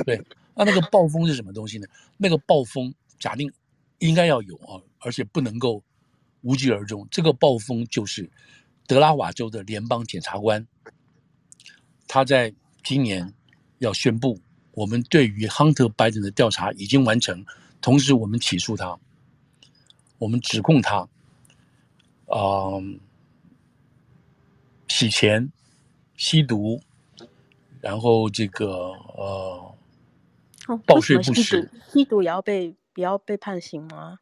[0.04, 0.22] 对，
[0.54, 1.88] 那那个暴风是什么东西呢？
[2.16, 3.52] 那个暴风假定
[3.98, 5.82] 应该要有啊，而且不能够
[6.42, 7.04] 无疾而终。
[7.10, 8.30] 这个暴风就是
[8.86, 10.64] 德拉瓦州的联邦检察官，
[12.06, 12.54] 他在
[12.84, 13.34] 今年
[13.78, 17.44] 要宣布，我们对于 Hunter Biden 的调查已经完成，
[17.80, 18.96] 同时我们起诉他，
[20.18, 20.98] 我们指控他，
[22.26, 22.82] 啊、呃，
[24.86, 25.50] 洗钱。
[26.16, 26.80] 吸毒，
[27.80, 28.66] 然后这个
[29.16, 29.74] 呃，
[30.84, 34.18] 报税不实，哦、吸毒也要被也要被判刑吗？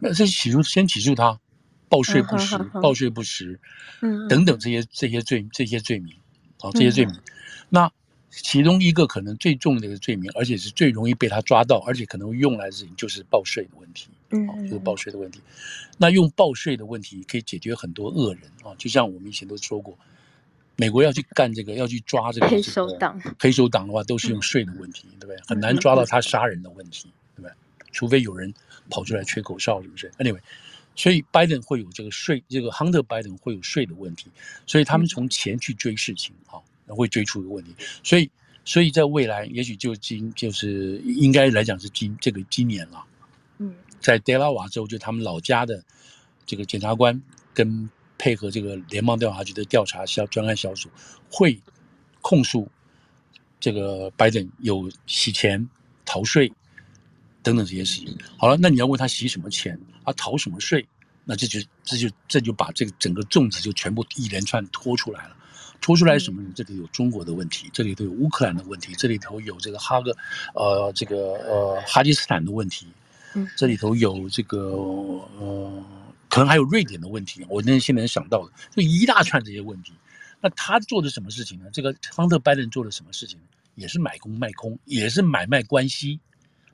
[0.00, 1.40] 那先起诉，先起诉他，
[1.88, 3.60] 报税不实，嗯、报税不实，
[4.00, 6.16] 嗯，等等这些这些罪这些罪名，
[6.60, 7.22] 啊，这些罪名，嗯、
[7.68, 7.92] 那
[8.30, 15.40] 其中一个可能最重的一个罪名，而且是最容易被他抓到，而且可能用来的事情就是报税的问题，嗯，就是报税的问题。
[15.98, 19.98] 那用报税的问题可以解决很多恶人啊，就像我们以前都说过。
[20.80, 25.36] 美国要去干这个，要去抓这个黑手党，黑手党的话都是用税的问题，对不对？
[25.46, 27.52] 很难抓到他杀人的问题，对不对？
[27.92, 28.54] 除非有人
[28.88, 30.40] 跑出来吹口哨，是不是？Anyway，
[30.96, 34.30] 所以拜登会有这个税，这个 Hunter Biden 会有税的问题，
[34.66, 37.74] 所以他们从钱去追事情啊，会追出一个问题。
[38.02, 38.30] 所以，
[38.64, 43.04] 所以在未来，也许就今就是应该来讲是今这个今年了。
[43.58, 45.84] 嗯，在德拉瓦州，就他们老家的
[46.46, 47.20] 这个检察官
[47.52, 47.90] 跟。
[48.20, 50.90] 配合这个联邦调查局的调查小专案小组，
[51.30, 51.58] 会
[52.20, 52.68] 控诉
[53.58, 55.66] 这个拜登有洗钱、
[56.04, 56.52] 逃税
[57.42, 58.14] 等等这些事情。
[58.36, 60.86] 好了，那你要问他洗什么钱，他逃什么税？
[61.24, 65.36] 那这就这就这就把这个整个粽子就全部一连串拖出来了。
[65.80, 66.50] 拖出来什么呢？
[66.54, 70.14] 这里有中国的问题，这里头有乌克兰的问题，这里头有这个哈个
[70.52, 71.16] 呃这个
[71.48, 72.86] 呃哈基斯坦的问题，
[73.56, 74.58] 这里头有这个
[75.38, 75.84] 呃。
[76.30, 79.92] 可能还有瑞典的问题，我那现在想到的就一大串这些问题。
[80.40, 81.66] 那他做的什么事情呢？
[81.70, 83.38] 这个亨特·拜登做的什么事情？
[83.74, 86.18] 也是买空卖空，也是买卖关系。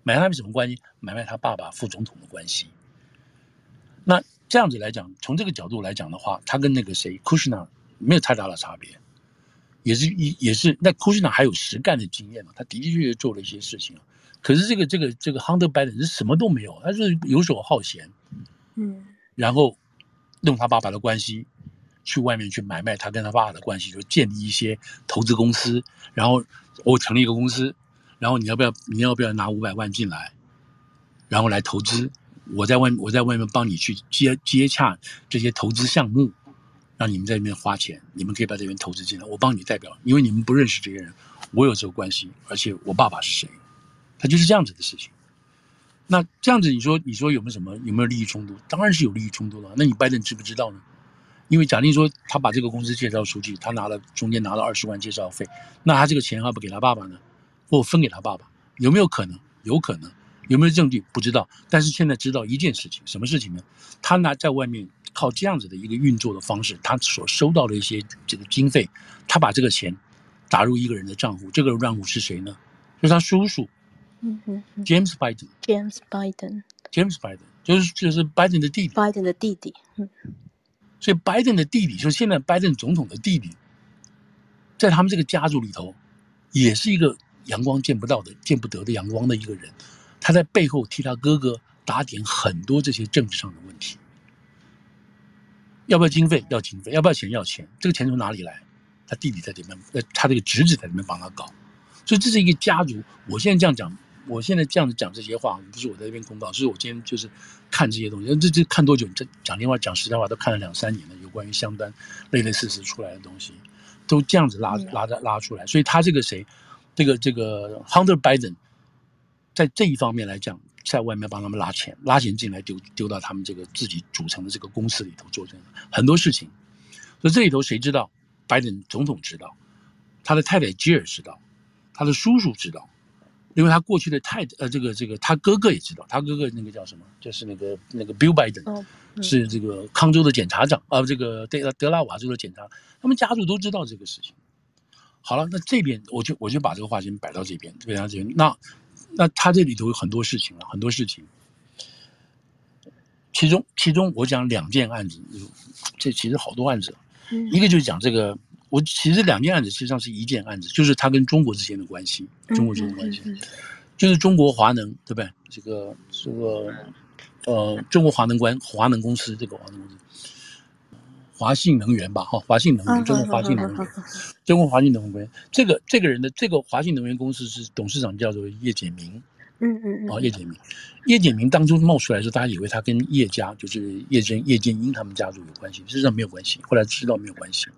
[0.04, 0.78] 买他们什么关系？
[1.00, 2.68] 买卖他爸爸副总统的关系。
[4.04, 7.66] 那这样子来讲，从这个角度来讲的话，他跟那个谁库什纳
[7.98, 8.96] 没有太大的差别，
[9.82, 13.96] 也是一也是那库什纳还有实干的经验嘛，他的的确确做了一些事情。
[14.40, 18.08] 可是这个这个这个亨特·拜登是什么都没有，他是游手好闲。
[18.76, 19.04] 嗯。
[19.36, 19.76] 然后
[20.40, 21.46] 用他爸爸的关系
[22.02, 25.84] 去外面去买卖他跟他爸爸的关系，就建立一些投资公司。
[26.14, 26.44] 然后
[26.84, 27.74] 我成立一个公司，
[28.18, 30.32] 然后你要不要你要不要拿五百万进来，
[31.28, 32.10] 然后来投资？
[32.54, 34.96] 我在外我在外面帮你去接接洽
[35.28, 36.32] 这些投资项目，
[36.96, 41.12] 让你们在那边花钱，你们可以把这边投资进来，我帮你代表，因为你们不认识这些人，
[41.50, 43.50] 我有这个关系，而且我爸爸是谁，
[44.16, 45.10] 他就是这样子的事情。
[46.08, 48.54] 那这样子，你说，你说有没有什么有没有利益冲突？
[48.68, 49.72] 当然是有利益冲突了。
[49.76, 50.80] 那你拜登知不知道呢？
[51.48, 55.46] 因为假定说他把这个公司介绍出去，他拿了中间拿了二十万介绍费，
[55.82, 57.18] 那他这个钱还不给他爸爸呢，
[57.68, 58.46] 或分给他爸爸？
[58.78, 59.38] 有没有可能？
[59.62, 60.10] 有可能。
[60.48, 61.02] 有没有证据？
[61.12, 61.48] 不知道。
[61.68, 63.62] 但是现在知道一件事情，什么事情呢？
[64.00, 68.88] 他拿在外面靠这样子的一个运作的方式，他所收到的一些这个经费，
[69.26, 69.96] 他把这个钱
[70.48, 72.56] 打入一个人的账户，这个账户是谁呢？
[73.02, 73.68] 就是他叔叔。
[74.20, 80.08] 嗯哼，James Biden，James Biden，James Biden，就是就是拜登的弟弟，拜登的弟弟，嗯，
[80.98, 83.50] 所以拜登的弟弟就是现在拜登总统的弟弟，
[84.78, 85.94] 在他们这个家族里头，
[86.52, 89.70] 也是一个阳光见不到的、见不得的阳光的一个人，
[90.18, 93.98] 他在背后替他哥哥打点很多这些政治上的问题，
[95.86, 96.42] 要不要经费？
[96.48, 97.30] 要经费，要不要钱？
[97.30, 98.62] 要钱，这个钱从哪里来？
[99.06, 101.44] 他弟弟在里面，呃，他这个侄子在里面帮他搞，
[102.06, 103.00] 所以这是一个家族。
[103.28, 103.94] 我现在这样讲。
[104.28, 107.30] 我现在这样子讲这些话，不是我在这边公告，是我今天就是
[107.70, 108.36] 看这些东西。
[108.36, 109.06] 这这看多久？
[109.14, 111.14] 这讲电话讲实在话，都看了两三年了。
[111.22, 111.92] 有关于相关
[112.30, 113.52] 类类似似出来的东西，
[114.06, 115.66] 都这样子拉拉的拉出来。
[115.66, 116.46] 所以他这个谁，
[116.94, 118.54] 这个这个 Hunter Biden，
[119.54, 126.48] 在这一方面来讲，在外面帮他们拉钱，拉钱进来丢丢到他们这个自己组成的这个公司里头做这个很多事情。
[127.20, 128.10] 所以这里头谁知道？
[128.48, 129.56] 拜登总统知道，
[130.22, 131.40] 他的太太吉尔知道，
[131.92, 132.88] 他的叔叔知道。
[133.56, 137.06] 因为他过去的太呃，这个这个，他哥哥也知道，他哥哥那个叫什么？
[137.18, 142.68] 就是那个那个 Bill Biden，、哦嗯、是这个康州的检察长啊、呃，这个德德拉瓦州的检察，
[143.00, 144.34] 他们家族都知道这个事情。
[145.22, 148.30] 好了，那这边我就我就把这个话先摆到这边，摆到这边。
[148.36, 148.54] 那
[149.12, 151.24] 那他这里头有很多事情了，很多事情。
[153.32, 155.18] 其中其中我讲两件案子，
[155.98, 156.94] 这其实好多案子，
[157.30, 158.36] 嗯、一个就是讲这个。
[158.76, 163.22] 我其实两件案子实际上是一件案子，就是他跟中国之间的关系，中国之间的关系，
[163.96, 165.30] 就是中国华能，对不对？
[165.48, 166.70] 这个这个
[167.46, 170.28] 呃，中国华能关华能公司，这个华能公司，
[171.32, 173.88] 华信能源吧，哈，华信能源，中国华信能源，
[174.44, 179.22] 中国华信能源，这个这个人的这个华信能源公司是董事长叫做叶简明，
[179.60, 180.54] 嗯嗯嗯，哦，叶简明，
[181.06, 187.68] 叶简明当初冒出来的时候，大家以为他跟叶家就是叶剑叶剑英他们家族有关系，实际上没有关系，后来知道没有关系。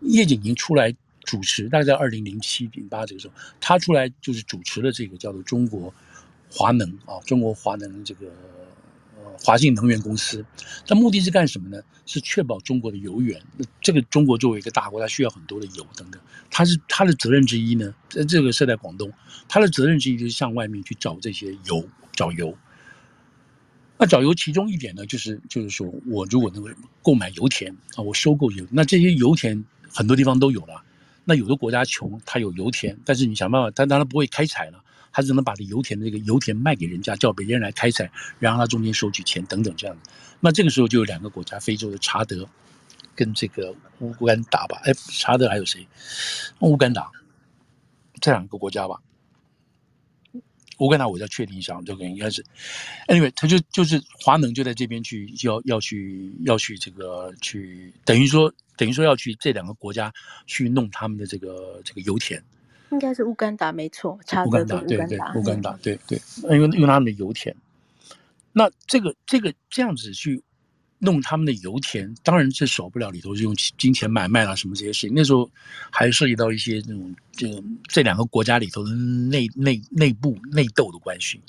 [0.00, 5.92] 叶景宁出来主持，大概在二零零七零八这个时候，他出来就是主持了这个叫做中国
[6.50, 8.28] 华能啊，中国华能这个
[9.16, 10.44] 呃华信能源公司，
[10.86, 11.82] 他目的是干什么呢？
[12.06, 13.38] 是确保中国的油源。
[13.82, 16.18] 这个中国作为一个大国，它需要很多的油等等，
[16.50, 17.94] 它是它的责任之一呢。
[18.08, 19.12] 在这个设在广东，
[19.46, 22.56] 它的责任之一就是向外面去找这些油，找油。
[23.98, 26.70] 那找油其中一点呢，就是就是说我如果能够
[27.02, 29.62] 购买油田啊，我收购油，那这些油田。
[29.94, 30.82] 很多地方都有了，
[31.24, 40.10] 那有的国家穷，它有油田，但是你想办法，它当然不会开采了，它只能把这油田的这个油田卖给人家，叫别人来开采，然后它中间收取钱等等这样子。
[40.40, 42.48] 那这个时候就有两个国家，非洲的查德
[43.14, 45.86] 跟这个乌干达吧，哎，查德还有谁？
[46.60, 47.10] 乌干达
[48.20, 49.00] 这两个国家吧。
[50.78, 52.44] 乌干达我要确定一下，这个应该是
[53.06, 60.12] ，anyway，他就就是华能就在这边去要要去要去这个去，等于说等于说要去这两个国家
[60.46, 62.42] 去弄他们的这个这个油田，
[62.90, 64.82] 应该是乌干达没错，查乌干达，
[65.34, 67.54] 乌干达对对，因为因为他们的油田，
[68.52, 70.42] 那这个这个这样子去。
[71.00, 75.12] 弄他们的油田，当然这少不了里头是用金钱买卖啦，什么这些事情。
[75.14, 75.48] 那时候
[75.90, 81.40] 还涉及到一些这种这个这两个国家里头的内内内部内斗的关系。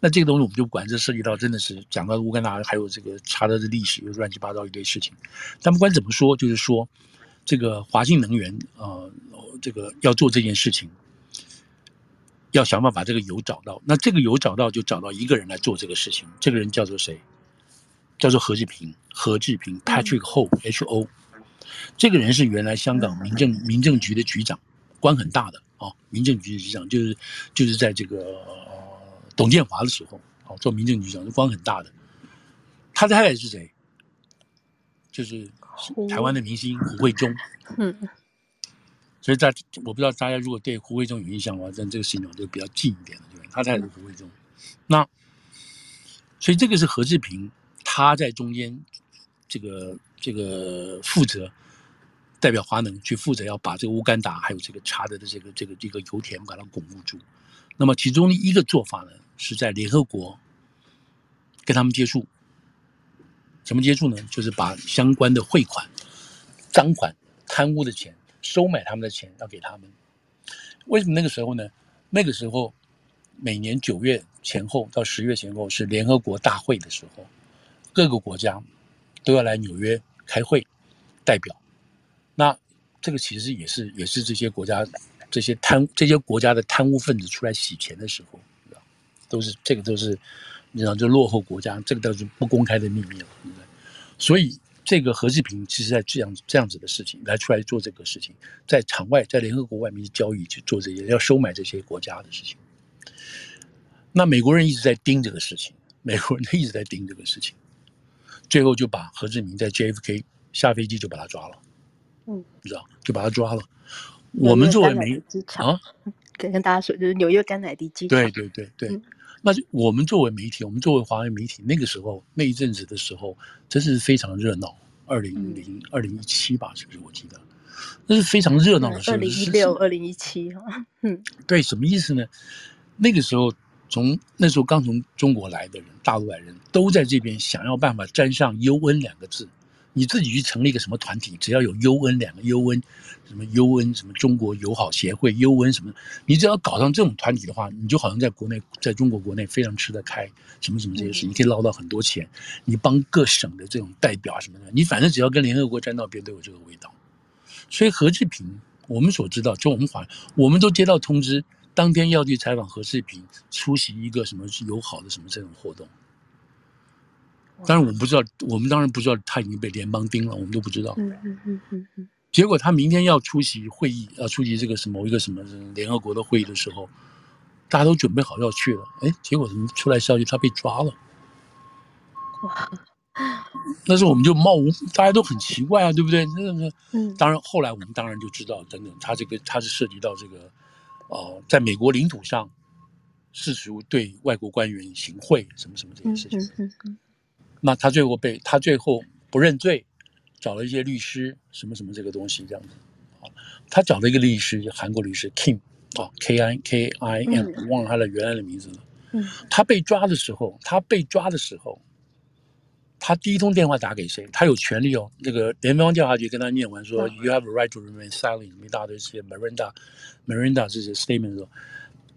[0.00, 5.12] 那这个东西我们就不管，这涉及到真的是讲到乌干达还有这个查德的历史，又乱七八糟一堆事情。
[5.62, 6.88] 但不管怎么说，就是说
[7.44, 9.08] 这个华信能源呃，
[9.60, 10.90] 这个要做这件事情，
[12.50, 13.80] 要想办法把这个油找到。
[13.84, 16.26] 那这个油找到，就找到一个人来做这个事情。
[16.40, 17.20] 这个人叫做谁？
[18.22, 21.08] 叫做何志平，何志平 Patrick Ho，H O，
[21.96, 24.60] 这个人是原来香港民政民政局的局长，
[25.00, 27.16] 官很大的啊，民政局的局长就是
[27.52, 31.92] 就是在这个、呃、董建华的时候啊，做民政局长，官很大的。
[32.94, 33.68] 他的太太是谁？
[35.10, 35.50] 就是
[36.08, 37.34] 台湾的明星胡慧中。
[37.76, 38.08] 嗯，
[39.20, 39.52] 所以在
[39.84, 43.46] 我不知道大家如果对胡慧中有印象的话，但这个事情就比较近一点了，对吧？
[43.50, 44.30] 他太太是胡慧中。
[44.86, 45.04] 那
[46.38, 47.50] 所以这个是何志平。
[47.94, 48.74] 他在中间，
[49.46, 51.52] 这个这个负责
[52.40, 57.18] 代表华能去负责要把这个乌干达还有这个查德的这个这个这个油田把它巩固住。
[57.76, 60.40] 那么其中的一个做法呢，是在联合国
[61.66, 62.26] 跟他们接触。
[63.62, 64.16] 怎么接触呢？
[64.30, 65.86] 就是把相关的汇款、
[66.70, 67.14] 赃款、
[67.46, 69.92] 贪污的钱、收买他们的钱要给他们。
[70.86, 71.68] 为什么那个时候呢？
[72.08, 72.72] 那个时候
[73.36, 77.26] 每年九月前后到十月前后是联合国大会的时候。
[77.92, 78.62] 各个国家
[79.24, 80.66] 都要来纽约开会，
[81.24, 81.54] 代表。
[82.34, 82.58] 那
[83.00, 84.86] 这个其实也是也是这些国家
[85.30, 88.40] 这些贪这些国家的贪污分子出来洗钱的时候，
[89.28, 90.18] 都是这个都是
[90.70, 93.26] 你知道，就落后国家，这个都是不公开的秘密了，
[94.18, 98.34] 所以这个何志平其实在这样这样子的事情来出来做这个事情，
[98.66, 102.56] 在场外在联合国外面交易去做这些要收买这些国家的事情。
[104.12, 107.54] 那美国人一直在盯这个事情，美国人一直在盯这个事情。
[108.52, 111.56] 最后就把何志明在 JFK 下飞机就把他抓了，
[112.26, 113.62] 嗯，你知道，就把他抓了。
[114.32, 115.16] 我们作为媒
[115.56, 115.80] 啊，
[116.36, 118.18] 跟跟大家说，就是纽约甘乃迪机场。
[118.18, 119.02] 对对对对，嗯、
[119.40, 123.34] 那就我们作为媒体，我们作为华为媒体，那个时候那一阵子的时候，
[123.70, 124.76] 真是非常热闹。
[125.06, 126.98] 二零零二零一七吧，是不是？
[126.98, 127.40] 我记得
[128.06, 129.16] 那是非常热闹的时候。
[129.16, 132.26] 二零一六、二零一七哈，嗯，对，什么意思呢？
[132.98, 133.50] 那个时候。
[133.92, 139.46] 从那时候刚从中国来的人，大陆来人都在这边想要办法沾上 UN 两个字。
[139.92, 142.80] 你自己去成立一个什么团体，只要有 UN 两个 UN，
[143.28, 145.92] 什么 UN 什么中国友好协会 UN 什么，
[146.24, 150.26] 你只要搞上这种团体的话，你就好像在国内，在中国国内非常吃得开，
[150.62, 152.26] 什么什么这些事，你可以捞到很多钱。
[152.64, 156.90] 你帮各省的这种代表什么的，你反正只要跟联合国沾到边都有这个味道。
[157.68, 161.44] 所以何志平，我们所知道，就我们华，我们都接到通知。
[161.74, 165.88] 当天要去采访何世平，出席一个什么友好的什么这种活动。
[167.64, 170.94] 当然我们不知道，我们当然不知道他已经被联邦盯了，我们都不知道。
[170.98, 172.08] 嗯嗯嗯嗯嗯。
[172.32, 175.42] 结果他明天要出席会议，要出席这个什么一个什么
[175.74, 176.88] 联合国的会议的时候，
[177.68, 178.82] 大家都准备好要去了。
[179.00, 180.92] 哎，结果怎么出来消息他被抓了？
[182.42, 182.70] 哇！
[183.86, 186.26] 那时候我们就冒无，大家都很奇怪啊，对不对？
[186.36, 187.14] 那个，嗯。
[187.16, 190.50] 当然后来我们当然就知道，等等，他这个他是涉及到这个。
[191.12, 192.50] 哦，在美国领土上，
[193.32, 196.38] 试图对外国官员行贿，什么什么这些事情。
[196.38, 196.98] 嗯嗯嗯、
[197.60, 199.84] 那他最后被他最后不认罪，
[200.40, 202.70] 找了一些律师，什么什么这个东西这样子。
[203.20, 203.28] 啊，
[203.68, 205.58] 他找了一个律师，韩国律师 Kim
[206.00, 208.84] 啊，K I K I M，嗯、忘了他的原来的名字了。
[209.12, 211.78] 嗯，他被抓的时候，他被抓的时候。
[213.04, 214.24] 他第一通电话打给谁？
[214.32, 215.10] 他有权利哦。
[215.18, 221.48] 那个联邦调查局跟他念完说、嗯、“You have a right to remain silent”，一大堆这些 Miranda，Miranda 这些 statement 说，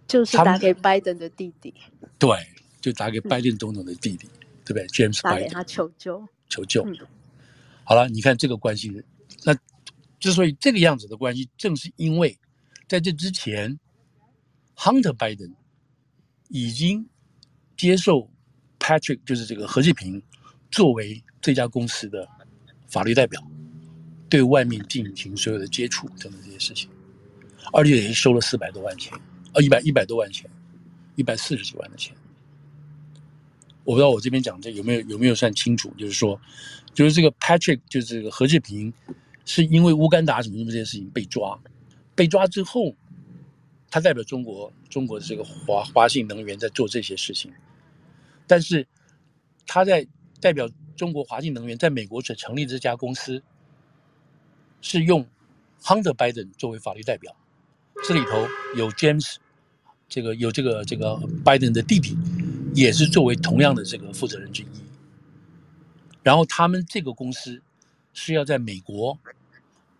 [0.07, 1.73] 就是打给拜登的弟弟。
[2.19, 2.29] 对，
[2.81, 6.83] 就打给拜登总统的弟弟，嗯、对不对？James 打给他求救，求救。
[6.83, 6.95] 嗯、
[7.83, 9.03] 好了，你看这个关系，
[9.43, 9.57] 那
[10.19, 12.38] 之所以这个样子的关系，正是因为
[12.88, 13.79] 在这之前
[14.75, 15.55] ，Hunter Biden
[16.49, 17.09] 已经
[17.75, 18.29] 接受
[18.77, 20.21] Patrick，就是这个何志平。
[20.72, 22.28] 作为这家公司的
[22.88, 23.41] 法律代表，
[24.30, 26.89] 对外面进行所有的接触等等这些事情，
[27.72, 29.18] 而且也收了四百多万钱，
[29.53, 30.49] 呃，一百一百多万钱，
[31.16, 32.16] 一百四十几万的钱。
[33.84, 35.93] 我不知道我这边讲这有没有有没有算清楚？
[35.97, 36.39] 就是说，
[36.93, 38.91] 就是这个 Patrick，就是这个何志平，
[39.45, 41.59] 是因为乌干达什么什么这件事情被抓，
[42.16, 42.95] 被抓之后，
[43.91, 47.51] 他代表中国，中国的这个华华信能源在做这些事情，
[48.47, 48.88] 但是
[49.68, 50.07] 他在
[50.45, 53.41] 代表中国华信能源在美国所成立的这家公司，
[54.79, 55.25] 是用
[55.81, 57.35] Hunter Biden 作为法律代表，
[58.07, 59.37] 这里头有 James，
[60.07, 62.15] 这个有这个这个 Biden 的弟弟，
[62.75, 64.67] 也是作为同样的这个负责人之一。
[66.21, 67.59] 然后他们这个公司
[68.13, 69.17] 是要在美国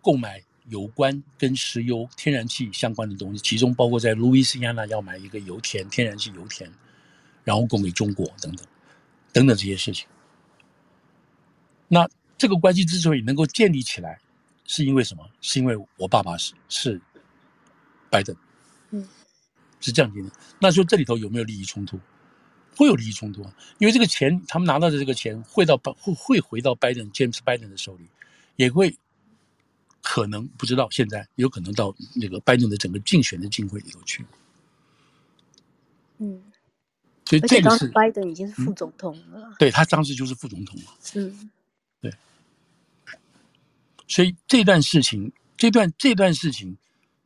[0.00, 6.70] 购买有关跟石油、天然气相关的东西，其中包括在路易斯安那要买一个油田、天然气油田，
[7.42, 8.64] 然后供给中国等等
[9.32, 10.06] 等等这些事情。
[11.88, 12.08] 那
[12.38, 14.20] 这个关系之所以能够建立起来，
[14.64, 15.28] 是因为什么？
[15.40, 17.00] 是因为我爸爸是是
[18.10, 18.34] 拜登，
[18.90, 19.08] 嗯，
[19.80, 20.30] 是这样子的。
[20.60, 21.98] 那说这里头有没有利益冲突？
[22.76, 28.04] 会有利益冲突啊，因为这个钱，他们拿到的这个钱会到会会回到拜登 James Biden 的手里，
[28.56, 28.94] 也会
[30.02, 34.26] 可能不知道现在有可能到那个拜登的整个竞选的经费里头去。
[36.18, 36.42] 嗯，
[37.24, 40.84] 所以这个是拜登已经是副总统了，嗯、对他当时就是副总统了。
[41.14, 41.50] 嗯，
[42.00, 42.12] 对。
[44.08, 46.76] 所以这段事情，这段这段事情，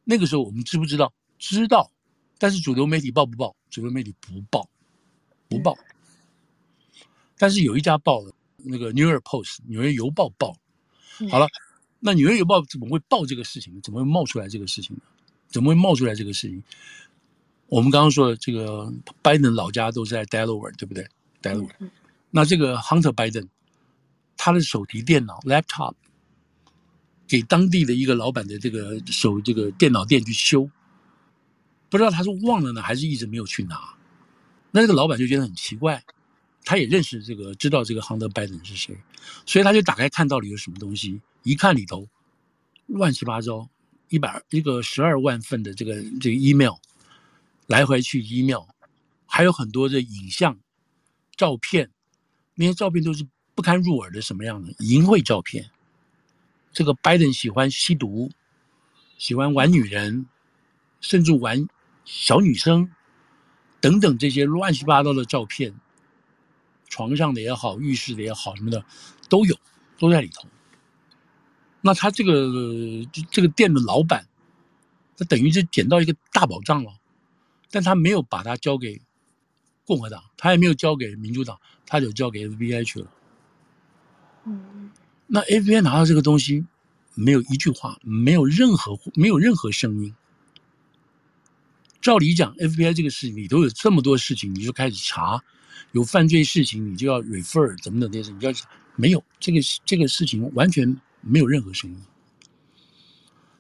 [0.05, 1.13] 那个时候我们知不知道？
[1.39, 1.91] 知道，
[2.39, 3.55] 但是主流媒体报不报？
[3.71, 4.69] 主流媒体不报。
[5.49, 5.77] 不报，
[7.37, 10.57] 但是有一家报了，那个《New York Post》纽约邮报报，
[11.29, 11.49] 好了，
[11.99, 13.81] 那纽约邮报怎么会报这个事情呢？
[13.83, 15.03] 怎么会冒出来这个事情呢？
[15.49, 16.63] 怎么会冒出来这个事情？
[17.67, 18.93] 我们刚刚说的这个
[19.23, 21.05] 拜登老家都是在 Delaware，对不对
[21.43, 21.91] ？Delaware，
[22.31, 23.49] 那这个 Hunter Biden，
[24.43, 25.93] 他的手提电脑 laptop
[27.29, 30.71] 给当地的一个老板的这个手这个电脑店去修，
[31.91, 33.79] 不知道他是忘了呢，还是一直没有去拿。
[34.71, 36.03] 那这个老板就觉得很奇怪，
[36.65, 38.97] 他也认识这个，知道这个 Hunter Biden 是谁，
[39.45, 42.09] 所以他就打开看到里有什么东西，一看里头
[42.87, 43.69] 乱七八糟，
[44.09, 46.77] 一百一个十二万份的这个这个 email，
[47.67, 48.63] 来回去 email，
[49.27, 50.59] 还有很多的影像、
[51.37, 51.91] 照片，
[52.55, 53.27] 那些照片都是
[53.61, 55.71] 不堪入耳的什么样的淫秽照片。
[56.73, 58.31] 这个拜登喜欢吸毒，
[59.19, 60.25] 喜欢玩女人，
[61.03, 61.69] 甚至玩
[62.07, 62.91] 小女生。
[63.79, 65.75] 等等这些乱七八糟的照片，
[66.89, 68.83] 床上的也好，浴室的也好，什么的
[69.29, 69.55] 都有，
[69.99, 70.49] 都在里头。
[71.83, 72.49] 那他这个
[73.31, 74.27] 这个店的老板，
[75.19, 76.95] 他等于是捡到一个大宝藏了，
[77.71, 79.03] 但他没有把它交给
[79.85, 83.13] 共和党，他也没有交给民主党，他就交给 FBI 去了。
[84.47, 84.91] 嗯，
[85.27, 86.65] 那 FBI 拿到这个东西，
[87.15, 90.15] 没有一句话，没有任何没有任何声音。
[92.01, 95.43] 照理讲，FBI 这个事情里头有这么多事情，你就开始查，
[95.93, 98.55] 有犯罪事情，你就要 refer 怎么怎么这些，你就要
[98.97, 102.01] 没有这个这个事情完全没有任何声音。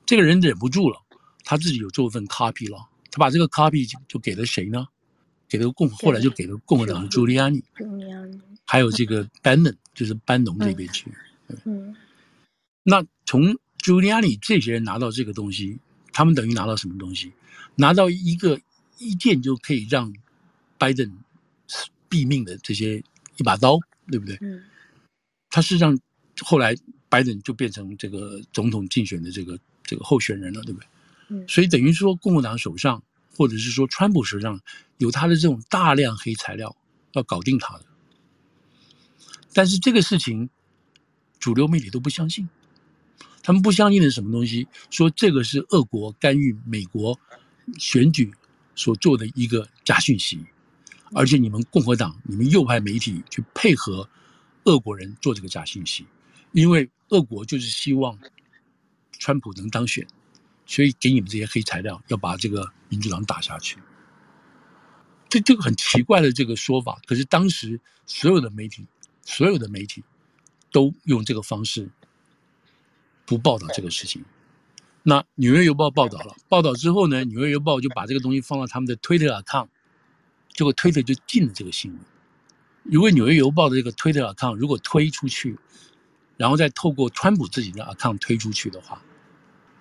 [0.06, 0.96] 这个人忍不住了，
[1.44, 4.86] 他自己有做一份 copy 了，他把这个 copy 就，就给了谁呢？
[5.46, 7.62] 给了共，后来就给了共和党的 Giuliani，
[8.64, 11.12] 还有这个 Bannon，就是班农这边去。
[11.66, 11.94] 嗯，
[12.84, 15.78] 那从 Giuliani 这些人拿到这个东西，
[16.10, 17.34] 他们等于拿到什么东西？
[17.74, 18.58] 拿到一个
[18.96, 20.10] 一件就可以让
[20.78, 21.18] 拜登
[22.08, 23.04] 毙命的这些
[23.36, 23.78] 一把刀，
[24.10, 24.38] 对不对？
[24.40, 24.62] 嗯。
[25.50, 25.98] 他实际上
[26.40, 26.74] 后来
[27.10, 30.88] 拜登就变成这个总统竞选的这个这个候选人了，对不对？
[31.28, 31.46] 嗯。
[31.46, 33.02] 所以等于说，共和党手上
[33.36, 34.58] 或者是说川普手上
[34.96, 36.74] 有他的这种大量黑材料
[37.12, 37.84] 要搞定他的，
[39.52, 40.48] 但是这个事情
[41.38, 42.48] 主流媒体都不相信，
[43.42, 44.68] 他们不相信的是什么东西？
[44.90, 47.18] 说这个是俄国干预美国。
[47.78, 48.32] 选举
[48.74, 50.44] 所做的一个假讯息，
[51.14, 54.08] 而且你们共和党、你们右派媒体去配合
[54.64, 56.04] 俄国人做这个假讯息，
[56.50, 58.18] 因为俄国就是希望
[59.20, 60.04] 川普能当选，
[60.66, 63.78] 所以给你们这些黑材料，要把这个民主党打下去。
[65.28, 68.84] 这这个很奇怪的这个说法，可是当时所有的媒体，
[69.24, 70.02] 所有的媒体
[70.72, 71.90] 都用这个方式
[73.26, 74.24] 不报道这个事情。
[75.02, 79.68] 那《纽约邮报》报道了，报道之后呢，《纽约邮报》就把这个东西放到他们的 Twitter account，
[80.52, 82.00] 结果 Twitter 就禁了这个新闻。
[82.82, 85.58] 如果《纽约邮报》的这个 Twitter account 如果推出去，
[86.36, 89.02] 然后再透过川普自己的 account 推出去的话，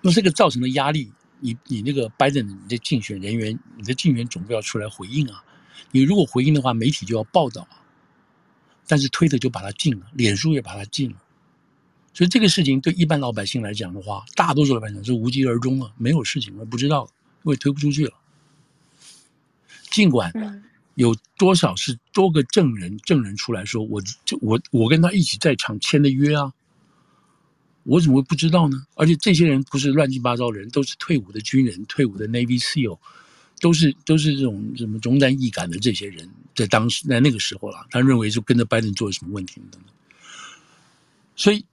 [0.00, 5.44] 那这个造成的压力，你你那个拜登，你的竞选人员，你的竞选总部要出来回应啊。
[5.90, 7.79] 你如果回应的话，媒体就要报道啊。
[8.90, 11.16] 但是 Twitter 就把它禁了，脸书也把它禁了。
[12.12, 17.08] 所以这个事情对一般老百姓来讲的话，大多数老百姓是无疾而终了，没有事情了，不知道，
[17.44, 18.12] 因为推不出去了。
[19.92, 20.32] 尽管
[20.96, 26.52] 有多少是多个证人证人出来说，我就我我跟他一起在场签的约啊，
[27.84, 28.86] 我怎么会不知道呢？
[28.96, 32.98] 而且这些人不是乱七八糟的人，都是退伍的军人，退伍的 Navy SEAL，
[33.60, 39.82] 都是都是这种什么忠肝义胆的这些人，在当时在那个时候了，他认为就跟着拜登做了什么问题等等，
[41.36, 41.64] 所以。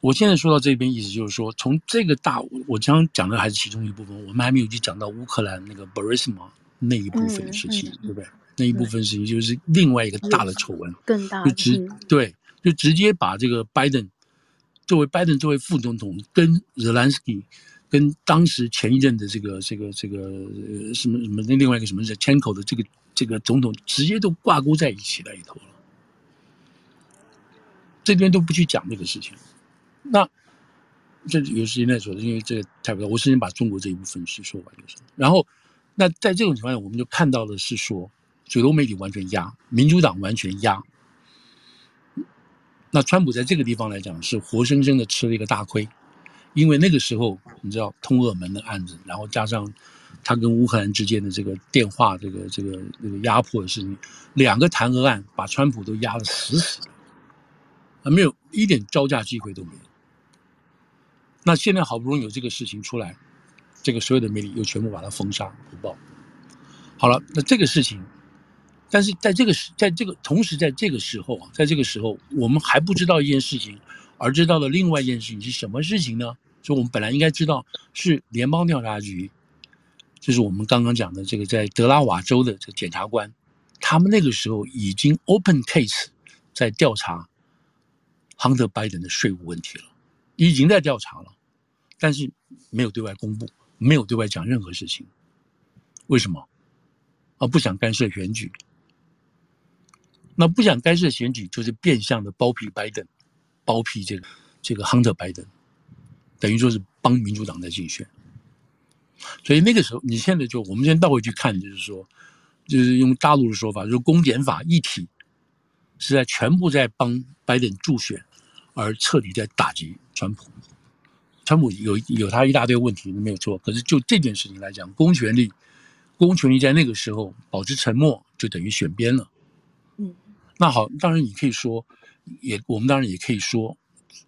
[0.00, 6.48] 我现在说到这边，意思就是说，从这个大，我刚刚讲的还是其中一部分，我们还没有去讲到乌克兰那个 Burisma
[6.78, 8.24] 那一部分的事情，对不对？
[8.56, 14.08] 那一部分事情就是另外一个大的丑闻，更大就直、嗯、对，就直接把这个拜登
[14.86, 17.42] 作为拜登作为副总统，跟 Zelensky
[17.88, 20.18] 跟当时前一任的这个这个这个
[20.94, 22.84] 什么什么那另外一个什么 Zenko 的这个
[23.14, 25.62] 这个总统，直接都挂钩在一起里头了。
[28.04, 29.34] 这边都不去讲这个事情。
[30.02, 30.28] 那
[31.28, 33.08] 这有时间再说，因为这个太不多。
[33.08, 34.96] 我先把中国这一部分是说完就是。
[35.14, 35.46] 然后，
[35.94, 38.10] 那在这种情况下，我们就看到的是说，
[38.46, 40.82] 主流媒体完全压，民主党完全压。
[42.90, 45.86] 那川普在这个地方来讲是活生生的吃了一个大亏，
[46.58, 49.72] 因为那个时候你知道通俄门的案子，然后加上
[50.24, 53.96] 他跟乌克兰之间的这个电话这个这个这个压迫的事情，
[54.34, 56.90] 两个弹劾案把川普都压得死死的，
[58.02, 59.78] 啊，没有一点招架机会都没有。
[61.44, 63.16] 那现在好不容易有这个事情出来，
[63.80, 65.96] 这个所有的媒体又全部把它封杀不报。
[66.98, 68.02] 好了，那这个事情，
[68.90, 73.78] 但是在这个时，在这个同时，在这个时候啊，在这个时候，我们还不知道一件事情，
[74.18, 76.36] 而知道的另外一件事情是什么事情呢？
[76.68, 77.64] 就我们本来应该知道
[77.94, 79.30] 是联邦调查局，
[80.20, 83.32] 就是我们刚刚讲的这个在德拉瓦州的这个检察官，
[83.80, 86.08] 他们那个时候已经 open case
[86.52, 87.26] 在调查
[88.36, 89.84] Hunter Biden 的税务问题了。
[90.36, 91.32] 已经在调查了，
[91.98, 92.30] 但是
[92.68, 93.48] 没有对外公布，
[93.78, 95.06] 没有对外讲任何事情。
[96.08, 96.46] 为什么？
[97.38, 98.52] 啊，不想干涉选举。
[100.34, 103.06] 那不想干涉选举，就是变相的包庇拜登，
[103.64, 104.28] 包庇这个
[104.60, 105.46] 这个 Hunter Biden，
[106.38, 108.06] 等于说是帮民主党在竞选。
[109.44, 112.08] 所以那个时候，你现在就我们先倒回去看，就是说，
[112.66, 115.08] 就是用大陆的说法，就是公检法一体
[115.98, 118.24] 是在全部在帮拜登助选。
[118.74, 120.46] 而彻底在打击川普，
[121.44, 125.52] 川普有有他一大堆问题没有错，可是就这件事情来讲，公权力，
[126.16, 129.28] 公权力在那个时候保持沉默，就等于选边了。
[129.96, 130.14] 嗯，
[130.58, 131.84] 那好，当然你可以说，
[132.40, 133.76] 也我们当然也可以说，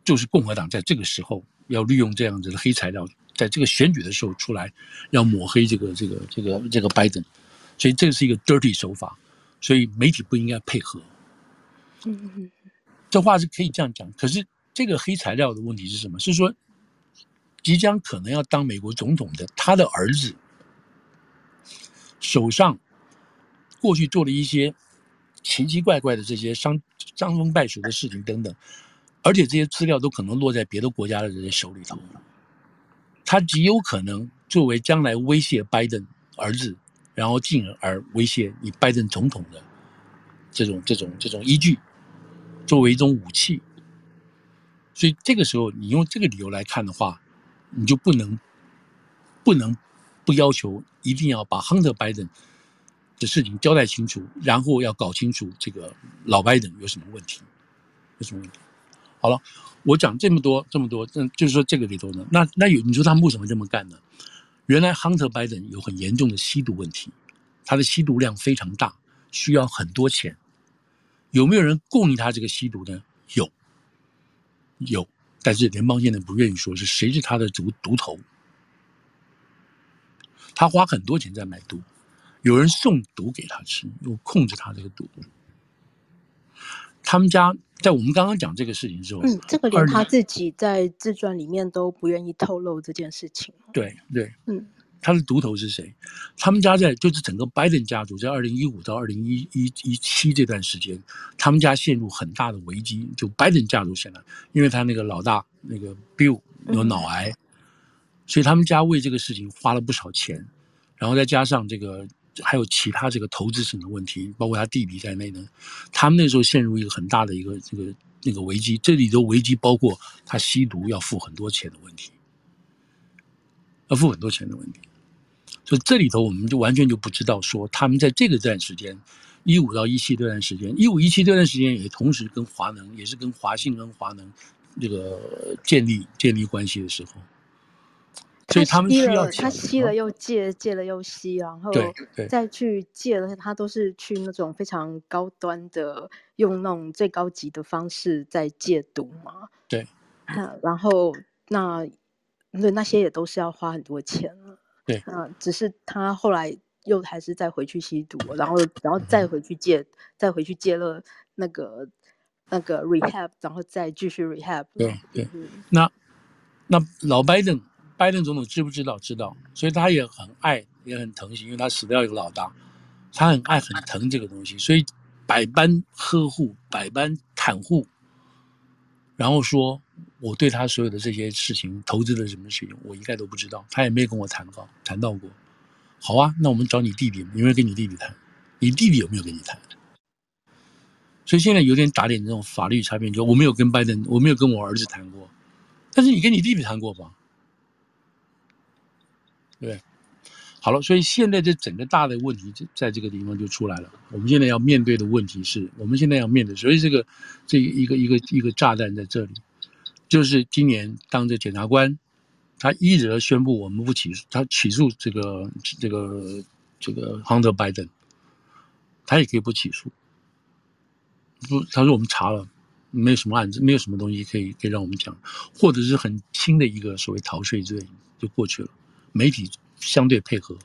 [0.03, 4.71] 就是共和党在这个时候要利用这样子的黑材料，在这个选举的时候出来
[5.11, 7.25] 要抹黑这个这个这个这个拜登，
[7.79, 9.17] 所以这是一个 dirty 手法，
[9.61, 11.01] 所以媒体不应该配合。
[12.05, 12.51] 嗯嗯。
[13.09, 16.19] 这话是可以这样讲，可是这个黑材料的问题是什么？
[16.21, 16.55] 是说，
[17.63, 20.35] 即将可能要当美国总统的他的儿子
[22.21, 22.79] 手上
[23.81, 24.73] 过去做了一些
[25.43, 26.81] 奇奇怪怪的这些伤
[27.17, 28.55] 伤风败俗的事情等等，
[29.23, 31.99] 而且这些资料都可能落在别的国家的人手里头，
[33.25, 36.07] 他极有可能作为将来威胁拜登
[36.37, 36.77] 儿子，
[37.15, 39.63] 然后进而威胁你拜登总统的
[40.51, 41.79] 这种这种这种依据。
[42.67, 43.61] 作为一种武器，
[44.95, 47.21] 所以这个时候你用这个理由来看的话，
[47.71, 48.39] 你就不能
[49.43, 49.77] 不能
[50.25, 52.29] 不要求一定要把 Hunter Biden
[53.19, 55.93] 的事情交代清楚，然后要搞清楚这个
[56.25, 57.41] 老拜登有什么问题，
[58.19, 58.61] 有什么问题。
[59.21, 59.39] 好了，
[59.85, 63.99] 我讲这么多这么多，嗯，就是说这个里头呢，那那有你说他们为什么这么干呢？
[64.67, 67.11] 原来 Hunter Biden 有很严重的吸毒问题，
[67.65, 68.95] 他的吸毒量非常大，
[69.31, 70.37] 需要很多钱。
[71.33, 73.03] 有没有人供应他这个吸毒呢？
[73.35, 73.51] 有，
[74.79, 75.07] 有，
[75.43, 78.19] 但是联邦现在不愿意说是谁是他的毒毒头。
[80.55, 81.81] 他花很多钱在买毒，
[82.43, 85.09] 有人送毒给他吃，又控制他这个毒。
[87.03, 93.55] 他们家在我们刚刚讲这个事情之后，嗯，这个连他自己在自传里面都不愿意透露这件事情。
[93.73, 94.67] 对对，嗯。
[95.03, 95.95] 他的毒头是谁？
[96.37, 101.03] 他们家在就是整个拜登家族，在二零一五到二零一一一七这段时间，
[101.39, 103.09] 他们家陷入很大的危机。
[103.17, 104.21] 就拜登家族现在，
[104.53, 106.39] 因为他那个老大那个 Bill
[106.69, 107.33] 有脑癌，
[108.27, 110.47] 所以他们家为这个事情花了不少钱，
[110.97, 112.07] 然后再加上这个
[112.43, 115.47] 还有其他这个投资上的问题，包括他弟弟在内呢，
[115.93, 118.79] 他们那时候陷入一个很大的一个这个那个危机。
[118.79, 122.11] 这里头危机包括他吸毒要付很多钱的问题，
[123.89, 124.81] 要付很多钱的问题。
[125.65, 128.99] 所以这里头我们就完全就不知道说他们在这个段时间，
[129.45, 134.33] 一五到一七这段时间，一五一七这段时间也同时跟华能，也是跟华信跟华能
[134.81, 137.13] 这个建立建立关系的时候。
[138.53, 141.71] 所以他们需要他吸了又戒，戒了又吸，然后
[142.29, 149.49] 再去戒了，他都是去那种非常高端的，用那种最高级的方式在戒毒嘛。
[149.69, 149.87] 对，
[150.63, 151.15] 然后
[151.49, 151.89] 那
[152.51, 154.59] 那那些也都是要花很多钱了。
[154.85, 159.87] 对，嗯，只是他后来又还是再回去吸毒，然后然后再回去戒，
[160.17, 161.01] 再回去戒了
[161.37, 161.89] 那个
[162.49, 164.65] 那个 rehab，然后再继续 rehab。
[164.75, 165.89] 对对，嗯、那
[166.67, 167.61] 那老拜登。
[168.01, 168.99] 拜登总统知不知道？
[168.99, 172.51] 知道，所以他也很爱，也很疼惜，因为他死掉一个老大，
[173.13, 174.83] 他很爱很疼这个东西，所以
[175.27, 177.87] 百般呵护，百般袒护，
[179.17, 179.83] 然后说
[180.19, 185.29] 我对他所有的这些事情，投资的什么事情，我一概都不知道，他也没有跟我谈过，谈到过。
[186.01, 188.17] 好啊，那我们找你弟弟，有没有跟你弟弟谈？
[188.61, 189.61] 你弟弟有没有跟你谈？
[191.27, 195.29] 所以现在有点打点这种法律差别，就我没有跟拜登，我没有跟我儿子谈过，
[195.93, 197.13] 但是你跟你弟弟谈过吧？
[199.61, 199.79] 对，
[200.63, 203.93] 好了，所以现在这整个大的问题就在这个地方就出来了。
[204.11, 207.07] 我们现在要面对的问题是，我们现在要面对，所以这个
[207.47, 209.35] 这一个一个一个炸弹在这里，
[210.09, 211.99] 就是今年当着检察官，
[212.59, 216.43] 他一则宣布我们不起诉，他起诉这个这个
[216.79, 217.89] 这个 Hunter Biden，
[219.05, 219.93] 他也可以不起诉，
[221.51, 222.49] 不，他说我们查了，
[222.91, 225.15] 没有什么案子，没有什么东西可以可以让我们讲，
[225.55, 227.79] 或者是很轻的一个所谓逃税罪
[228.19, 228.71] 就过去了。
[229.13, 230.57] 媒体相对配合，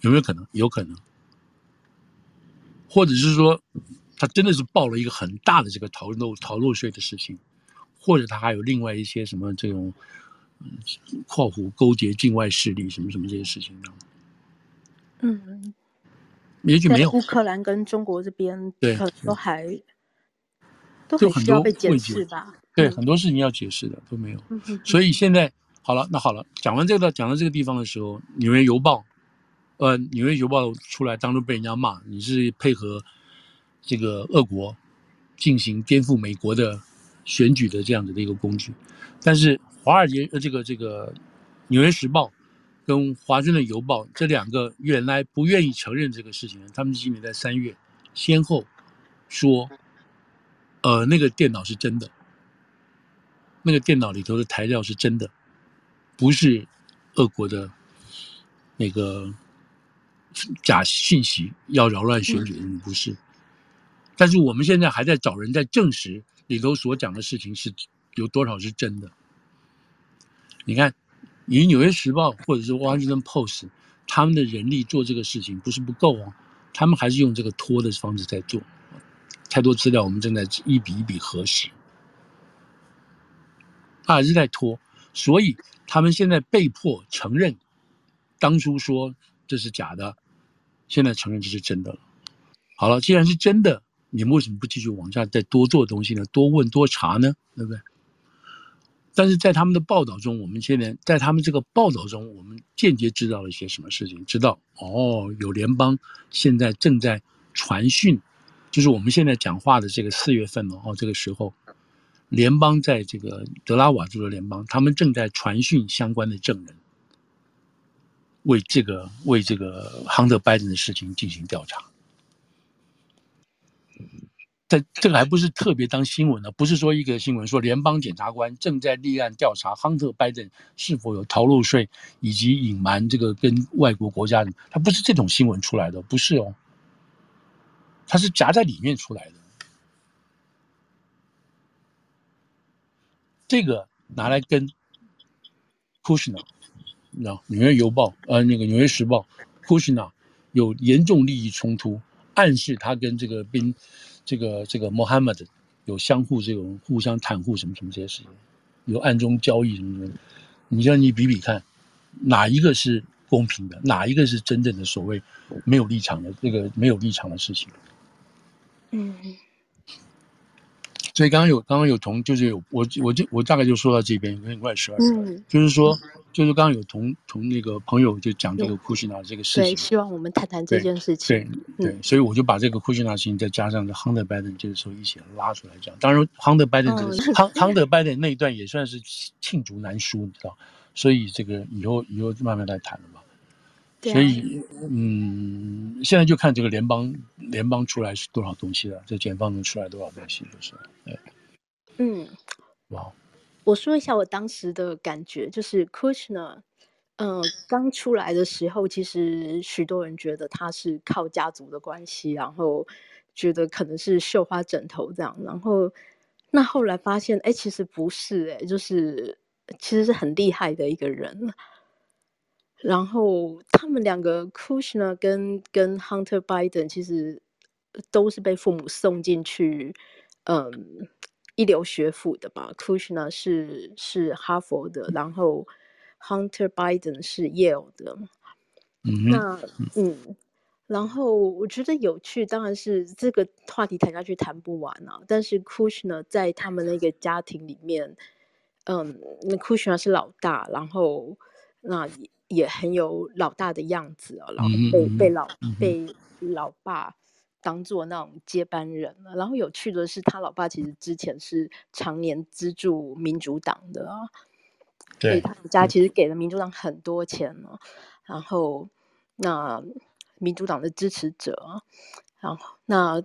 [0.00, 0.46] 有没有可能？
[0.52, 0.96] 有可能，
[2.88, 3.60] 或者是说，
[4.16, 7.38] 他真的是报了一个很大的这个逃漏逃漏税的事情，
[7.98, 9.92] 或者他还有另外一些什么这种，
[10.60, 10.78] 嗯，
[11.26, 13.92] 跨虎勾结境外势力什么什么这些事情呢？
[15.20, 15.74] 嗯，
[16.62, 17.10] 也许没有。
[17.10, 19.82] 乌克兰跟中国这边对都还
[21.06, 22.54] 都很需要被解释吧？
[22.74, 24.40] 对，很多事情要解释的都没有，
[24.84, 25.52] 所以现在。
[25.82, 28.98] 好了，那好了，讲完这个，讲到这个地方的时候，《纽约邮报》
[29.78, 33.02] 呃，《纽约邮报》出来，当中被人家骂，你是配合
[33.80, 34.76] 这个俄国
[35.36, 36.80] 进行颠覆美国的
[37.24, 38.74] 选举的这样子的一个工具。
[39.22, 41.12] 但是，《华尔街》呃，这个这个
[41.68, 42.26] 《纽约时报》
[42.86, 47.74] 跟《华盛顿邮报》这两个原来不愿意承认这个事情，他们今年在三月
[48.12, 48.66] 先后
[49.28, 49.70] 说，
[50.82, 52.10] 呃，那个电脑是真的，
[53.62, 55.30] 那个电脑里头的材料是真的。
[56.20, 56.68] 不是
[57.14, 57.72] 俄国的
[58.76, 59.32] 那个
[60.62, 62.52] 假信息要扰乱选举，
[62.84, 63.16] 不是。
[64.18, 67.72] 但是我们现在还在找人在证实里头所讲的事情是
[68.16, 69.10] 有多少是真的。
[70.66, 70.92] 你看，
[71.46, 73.62] 以《纽约时报》或者是《Washington Post》，
[74.06, 76.36] 他们的人力做这个事情不是不够啊，
[76.74, 78.60] 他们还是用这个拖的方式在做。
[79.48, 81.70] 太多资料，我们正在一笔一笔核实，
[84.04, 84.78] 他还是在拖，
[85.14, 85.56] 所以。
[85.92, 87.56] 他们现在被迫承认，
[88.38, 89.16] 当初说
[89.48, 90.16] 这是假的，
[90.86, 91.98] 现在承认这是真的了。
[92.76, 96.24] 好了，既然是真的，你们为什么不继续往下再多做东西呢？
[96.26, 97.34] 多问多查呢？
[97.56, 97.80] 对不对？
[99.16, 104.24] 但是在他们的报道中，我们现在在他们这个报道中，我们间接知道了一些什么事情？
[104.24, 105.98] 知道哦，有联邦
[106.30, 107.20] 现在正在
[107.52, 108.20] 传讯，
[108.70, 111.52] 就是我们现在讲话的这个四月份哦，这个时候。
[112.30, 116.74] 联邦在这个德拉瓦州的联邦，他们正在传讯相关的证人，
[118.44, 121.84] 为这个为这个亨特·拜登的事情进行调查。
[124.68, 131.88] 在这个还不是特别当新闻呢，不是说一个新闻说联邦检察官正在立案调查亨特·拜登是否有逃漏税
[132.20, 136.54] 以及隐瞒这个跟外国国家，他不是这种新闻出来的，不是哦，
[138.06, 139.39] 他是夹在里面出来的。
[143.50, 144.70] 这个拿来跟
[146.02, 146.38] 库什纳，
[147.10, 149.26] 你知道，《纽约邮报》呃，那个《纽约时报》
[149.66, 150.12] ，，Kushner
[150.52, 152.00] 有严重利益冲突，
[152.34, 153.74] 暗示他跟这个宾，
[154.24, 155.48] 这个这个 Mohammed
[155.84, 158.30] 有相互这种互相袒护什么什么这些事情，
[158.84, 160.18] 有暗中交易什么什么，
[160.68, 161.64] 你让你比比看，
[162.20, 165.20] 哪一个是公平的，哪一个是真正的所谓
[165.64, 167.68] 没有立场的这个没有立场的事情？
[168.92, 169.12] 嗯。
[171.20, 175.94] 所以刚刚有刚刚有同就是有我我就我大概就说到这边有点快十二分，就是说
[176.32, 181.46] 就是刚刚有同同那个朋友就讲这个库什纳这个事情，对，希望我们谈谈这件事情，
[181.76, 185.94] 对对，所以我就把这个库什纳事情再加上这 Hunter Biden 这个时候一起拉出来讲。
[186.00, 188.98] 当然 Hunter Biden 这个 Hunter Biden 那一段也算是
[189.42, 190.56] 罄竹难书，你知道，
[190.94, 193.20] 所以这个以后以后慢慢来谈了嘛。
[194.02, 200.72] 所以嗯，现在就看这个联邦联邦出来是多少东西了，这检方能出来多少东西就是。
[201.04, 201.18] 对，
[201.98, 202.26] 嗯，
[202.88, 203.12] 哇，
[203.64, 206.62] 我说一下我当时的感觉，就是 Kushner，
[207.16, 212.86] 嗯，刚出来的时候，其实许多人觉得他是靠家族的关系，然后
[213.34, 215.92] 觉得可能是绣花枕头这样，然后
[216.50, 219.36] 那后来发现，哎，其实不是，哎，就是
[219.78, 221.52] 其实是很厉害的一个人。
[222.82, 227.42] 然后他们两个 Kushner 跟跟 Hunter Biden 其实
[228.10, 229.94] 都是被父母送进去，
[230.44, 231.06] 嗯，
[231.56, 232.72] 一流学府的吧。
[232.78, 235.66] Kushner 是是哈佛的，然后
[236.22, 238.16] Hunter Biden 是 Yale 的。
[239.04, 239.60] 嗯，那
[239.96, 240.36] 嗯，
[240.86, 245.20] 然后我觉得有趣，当然是这个话题谈下去谈不完啊。
[245.28, 248.16] 但是 Kushner 在他们那个家庭里面，
[248.84, 251.36] 嗯，那 Kushner 是老大，然后
[251.82, 252.08] 那。
[252.50, 255.46] 也很有老大的样子哦，然后被被老
[255.78, 257.14] 被老爸
[257.60, 259.36] 当做那种接班人了。
[259.36, 264.28] 然后有趣的是，他老爸其实之前是常年资助民主党的啊，
[265.20, 267.78] 所以他们家其实给了民主党很多钱呢。
[268.24, 268.88] 然后
[269.36, 269.80] 那
[270.38, 271.82] 民主党的支持者，
[272.40, 273.22] 然后那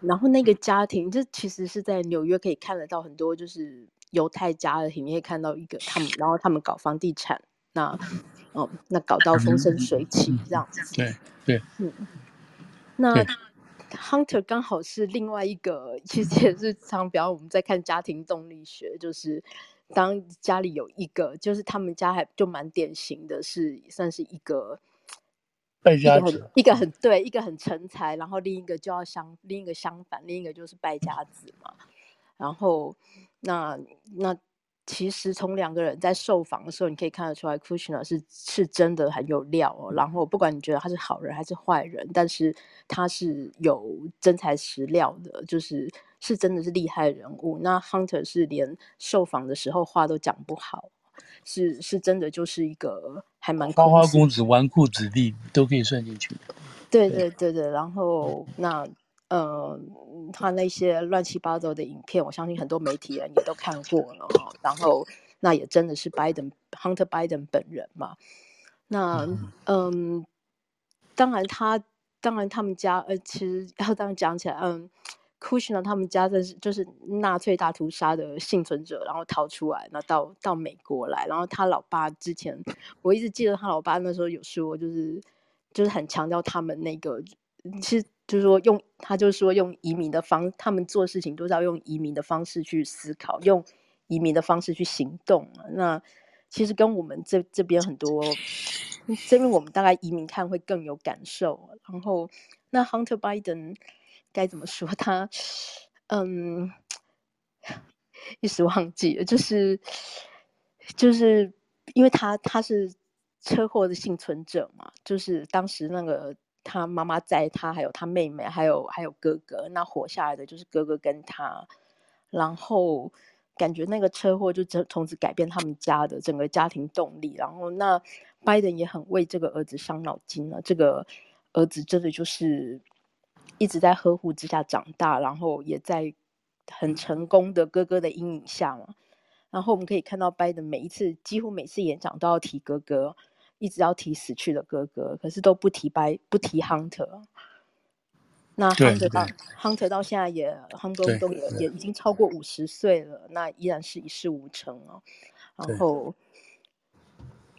[0.00, 7.42] 然后那个家庭，这其实是在纽约可以看得到很多，就是犹太家庭，你可以看到一个他们，然后他们搞房地产
[7.76, 7.96] 那。
[8.56, 11.14] 哦，那搞到风生水起这样子，对
[11.44, 11.92] 对，嗯，
[12.96, 13.14] 那
[13.90, 19.44] Hunter 刚好是另外一个，其实也是常，比方我们在看家庭动力学，就是
[19.88, 24.80] 当家里有一个，就是他们家还就蛮典型的是，算是一个
[25.82, 31.74] 败家子，一个很对，一个很成才，然后另一个就要相，另一个相反，另一个就是败家子嘛，
[32.38, 32.96] 然后
[33.40, 33.78] 那
[34.14, 34.34] 那。
[34.86, 39.92] 其实从两个人在受访的时候，你可以看得出来，Kushner 是是真的很有料哦。
[39.92, 42.54] 然后不管你觉得他是好人还是坏人，但是
[42.86, 43.84] 他是有
[44.20, 47.58] 真材实料的，就是是真的是厉害人物。
[47.60, 50.88] 那 Hunter 是连受访的时候话都讲不好，
[51.44, 56.36] 是是真的就是一个还蛮花花公子、纨绔子弟都可以算进去。
[56.88, 58.86] 对对对对，然后那。
[59.28, 59.80] 呃，
[60.32, 64.28] 他那些乱七八糟的影片，我相信很多媒体人也都看过了。
[64.62, 65.06] 然后，
[65.40, 68.16] 那也真的是 Biden Hunter Biden 本人嘛？
[68.88, 69.26] 那
[69.64, 70.24] 嗯，
[71.16, 71.82] 当然他
[72.20, 74.88] 当然他们家呃，其实要这样讲起来，嗯
[75.40, 76.86] ，Kushner 他们家的是就是
[77.20, 81.26] 纳粹大屠杀的幸存者，然后逃出来，那到到美国来。
[81.26, 82.56] 然后他老爸之前，
[83.02, 85.20] 我一直记得他老爸那时候有说，就是
[85.72, 87.20] 就是很强调他们那个
[87.80, 88.06] 其实。
[88.28, 93.64] 就是说用，他就是说用移民的方，他们做事情都是要用移民的方式去思考，用
[94.08, 95.48] 移民的方式去行动。
[95.74, 96.02] 那
[96.48, 98.24] 其实跟我们这这边很多，
[99.28, 101.70] 这边我们大概移民看会更有感受。
[101.88, 102.28] 然后
[102.70, 103.76] 那 Hunter Biden
[104.32, 105.30] 该怎么说他？
[106.08, 106.72] 嗯，
[108.40, 109.78] 一时忘记了，就是
[110.96, 111.52] 就是
[111.94, 112.92] 因为他他是
[113.40, 116.34] 车祸的幸存者嘛，就是当时那个。
[116.66, 119.68] 他妈妈在，他还有他妹妹，还有还有哥哥。
[119.70, 121.66] 那活下来的就是哥哥跟他。
[122.30, 123.12] 然后
[123.56, 127.34] 感觉那个车祸就从从此改变他们家的整个家庭动力。
[127.38, 128.02] 然后那
[128.44, 130.60] 拜登也很为这个儿子伤脑筋了。
[130.60, 131.06] 这个
[131.52, 132.80] 儿子真的就是
[133.58, 136.12] 一直在呵护之下长大，然后也在
[136.70, 138.94] 很成功的哥哥的阴影下嘛。
[139.50, 143.16] 然后我们可以看到拜登每一次几乎每次演讲都要提哥哥。
[143.58, 147.22] 一直要提死去的哥哥，可是都不提白，不提 Hunter。
[148.54, 149.26] 那 Hunter 到
[149.60, 155.02] Hunter 到现在也 Hunter 都也也已经超过五十岁了，那依然是一事无成哦。
[155.56, 156.14] 然后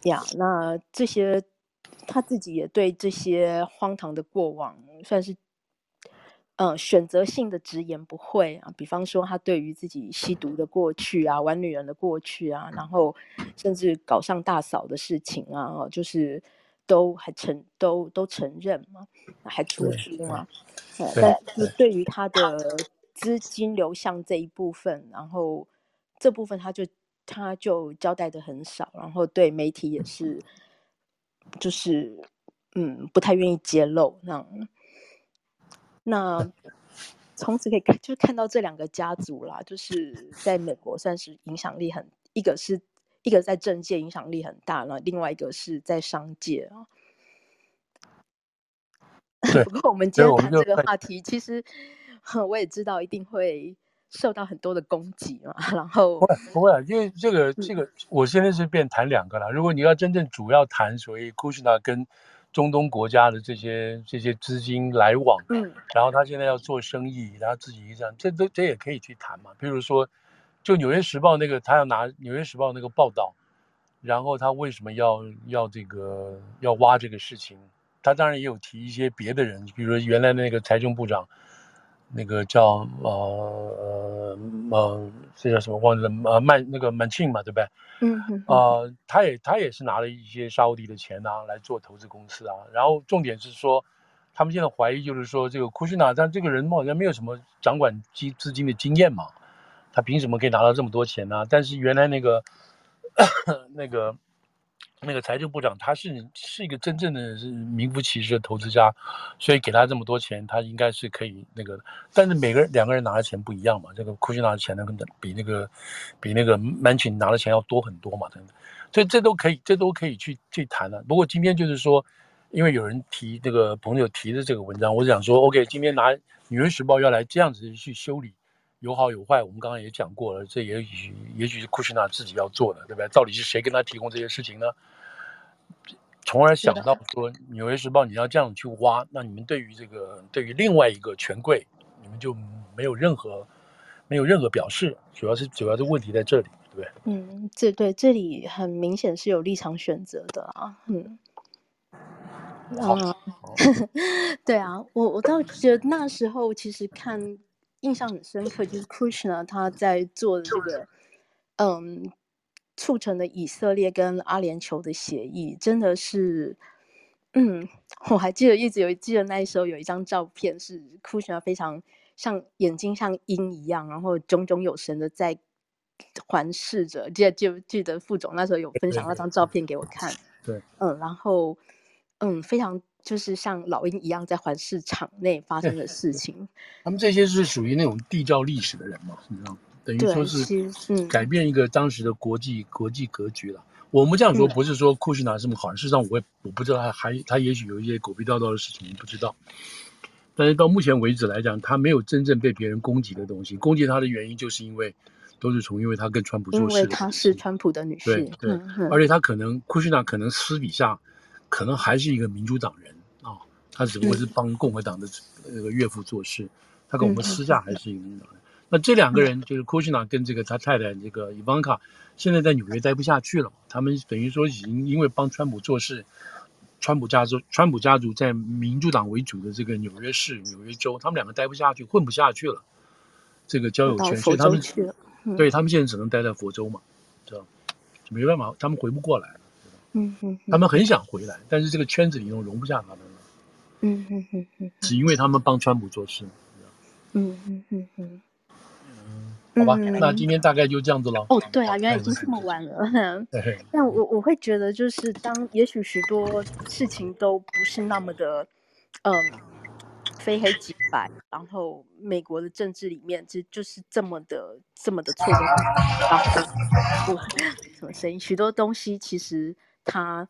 [0.04, 1.42] 呀，那这些
[2.06, 5.36] 他自己也对这些荒唐的过往算是。
[6.58, 13.14] 嗯，选择性的直言不讳啊，比方说他对于自己吸毒的过去啊，玩女人的过去啊，然后
[13.56, 16.42] 甚至搞上大嫂的事情啊，就是
[16.84, 19.06] 都还承都都承认嘛，
[19.44, 20.48] 还出书嘛。
[21.14, 22.58] 但是对于他的
[23.14, 25.64] 资金流向这一部分，然后
[26.18, 26.84] 这部分他就
[27.24, 30.42] 他就交代的很少，然后对媒体也是，
[31.60, 32.18] 就是
[32.74, 34.68] 嗯，不太愿意揭露那样。
[36.10, 36.50] 那
[37.36, 42.80] 从此可以看，就看到这两个家族啦，就是在美国算是影响力很，一个是
[43.22, 46.86] 一个在政界影响力很大了，另外一个是在商界啊。
[49.64, 51.62] 不过我们今天谈这个话题，其实
[52.48, 53.76] 我也知道一定会
[54.08, 55.54] 受到很多的攻击嘛。
[55.76, 59.52] 然后不会不会，因为这个这个，我现在是变谈两个了。
[59.52, 62.06] 如果你要真正主要谈，所谓库什纳跟。
[62.52, 69.50] 中东国家的这些这些资金来往，嗯，然后他现在要做生意，然后自己这样，这都这也可以去谈嘛。
[69.58, 70.08] 比如说，
[70.62, 73.34] 就《纽约时报》那个，他要拿《纽约时报》那个报道，
[74.00, 77.58] 然后他为什么要要这个要挖这个事情？
[78.02, 81.28] 他当然也有提一些别的人，比如说原来那个财政部长，
[82.10, 84.38] 那个叫呃呃
[84.70, 86.10] 呃，这叫什么忘记了？
[86.30, 87.68] 呃，曼那个曼庆嘛，对不对？
[88.00, 88.44] 嗯嗯。
[88.46, 92.54] 呃，他也他也是拿了一些沙乌地的钱啊来做投资公司啊。
[92.72, 93.84] 然后重点是说，
[94.34, 99.26] 他们现在怀疑就是说，这个库什纳但这个人好像没有什么掌管基资金的经验嘛。
[99.92, 101.44] 他凭什么可以拿到这么多钱呢？
[101.48, 102.44] 但是原来那个
[103.74, 104.14] 那个
[105.00, 108.92] 那个财政部长，他是是一个真正的是名副其实的投资家，
[109.38, 111.78] 所以给他这么多钱，他应该是可以那个。
[112.12, 114.84] 但是每个人两个人拿的钱不一样嘛，这个库什纳的钱呢，
[115.20, 115.70] 比那个
[116.18, 118.56] 比那个曼庆拿的钱要多很多嘛，等等。
[118.92, 121.00] 所以这都可以，这都可以去去谈了。
[121.06, 122.04] 不过今天就是说，
[122.50, 126.08] 因为有人提这个朋友提的这个文章，我想说，OK，今天拿
[126.48, 128.32] 《纽约时报》要来这样子去修理。
[128.80, 133.08] 有好有坏，我们刚刚也讲过了，这也许也许是库什纳自己要做的，对不对？
[133.08, 134.66] 到底是谁跟他提供这些事情呢？
[136.24, 141.66] 从而想到说，《纽约时报》你要这样去挖，那你们对于这个对于另外一个权贵，
[142.02, 142.36] 你们就
[142.76, 143.46] 没有任何
[144.06, 146.90] 没有任何表示，主要是主要的问题在这里，对不对？
[147.04, 151.18] 嗯，这对这里很明显是有立场选择的啊，嗯，
[152.80, 153.16] 好，啊
[154.44, 157.38] 对啊，我我倒觉得那时候其实看。
[157.80, 160.88] 印象很深刻，就是 Kushner 他在做的这个，
[161.56, 162.12] 嗯，
[162.76, 166.56] 促成的以色列跟阿联酋的协议，真的是，
[167.34, 167.68] 嗯，
[168.10, 171.82] 我还记得一直有记得那时候有一张照片是 Kushner 非常
[172.16, 175.38] 像眼睛像鹰一样，然后炯炯有神的在
[176.26, 177.10] 环视着。
[177.10, 180.12] 记得记记得副总那时候有分享那张照片给我看，
[180.44, 181.56] 对，嗯，然后
[182.18, 182.82] 嗯，非常。
[183.02, 186.48] 就是像老鹰一样在环视场内发生的 事情。
[186.84, 189.58] 他们这些是属于那种缔造历史的人嘛，你知道吗？
[189.84, 193.64] 等于说是改变一个当时的国际、嗯、国际格局了。
[193.90, 199.34] 我们这样说不是说库什纳这么好，事实上我也我不知道他还他也许有一些狗屁道道的事情，不知道。
[200.36, 203.56] 但是到目前为止来讲，他没有真正被别人攻击的东西。
[203.56, 204.94] 攻击他的原因就是因为
[205.40, 211.00] 都是从因为他跟川普做事，因为他是川普的女婿，对对、嗯，而且他可能库什纳可能私底下
[211.48, 213.38] 可能还是一个民主党人啊。
[213.72, 215.08] 他只不过是帮共和党的
[215.46, 216.50] 那个岳父做事，嗯、
[216.88, 218.42] 他跟我们私下还是一个民主党人。
[218.68, 221.80] 那这两个人就是库什纳跟这个他太太这个伊万卡，
[222.16, 223.50] 现在在纽约待不下去了。
[223.68, 226.04] 他们等于说已经因为帮川普做事，
[226.80, 232.62] 川普家族川普家族在民主党为主的这个纽约市、纽约州，他们两个待不下去，混不下去了。
[233.46, 234.60] 这个交友圈，所以他们
[235.36, 236.80] 对他们现在只能待在佛州嘛，
[237.24, 237.46] 知道？
[238.10, 239.36] 没办法，他们回不过来。
[239.92, 242.98] 嗯嗯，他们很想回来，但是这个圈子里头容不下他们。
[243.80, 246.24] 嗯哼哼哼，只因为他们帮川普做事。
[247.12, 248.20] 嗯嗯嗯嗯
[248.90, 251.24] 嗯，好吧、嗯，那今天大概就这样子了。
[251.30, 253.24] 哦，对啊，原来已经这么晚了。
[253.30, 253.58] 对。
[253.72, 258.46] 但我我会觉得，就是当也许许多事情都不是那么的，
[259.02, 259.14] 嗯，
[260.18, 265.46] 非黑即白，然后美国的政治里面其实就是这么的这么的错综复
[266.00, 267.06] 杂。
[267.06, 267.16] 不，
[267.78, 268.18] 什么声音？
[268.18, 269.56] 许多东西其实
[269.88, 270.28] 它。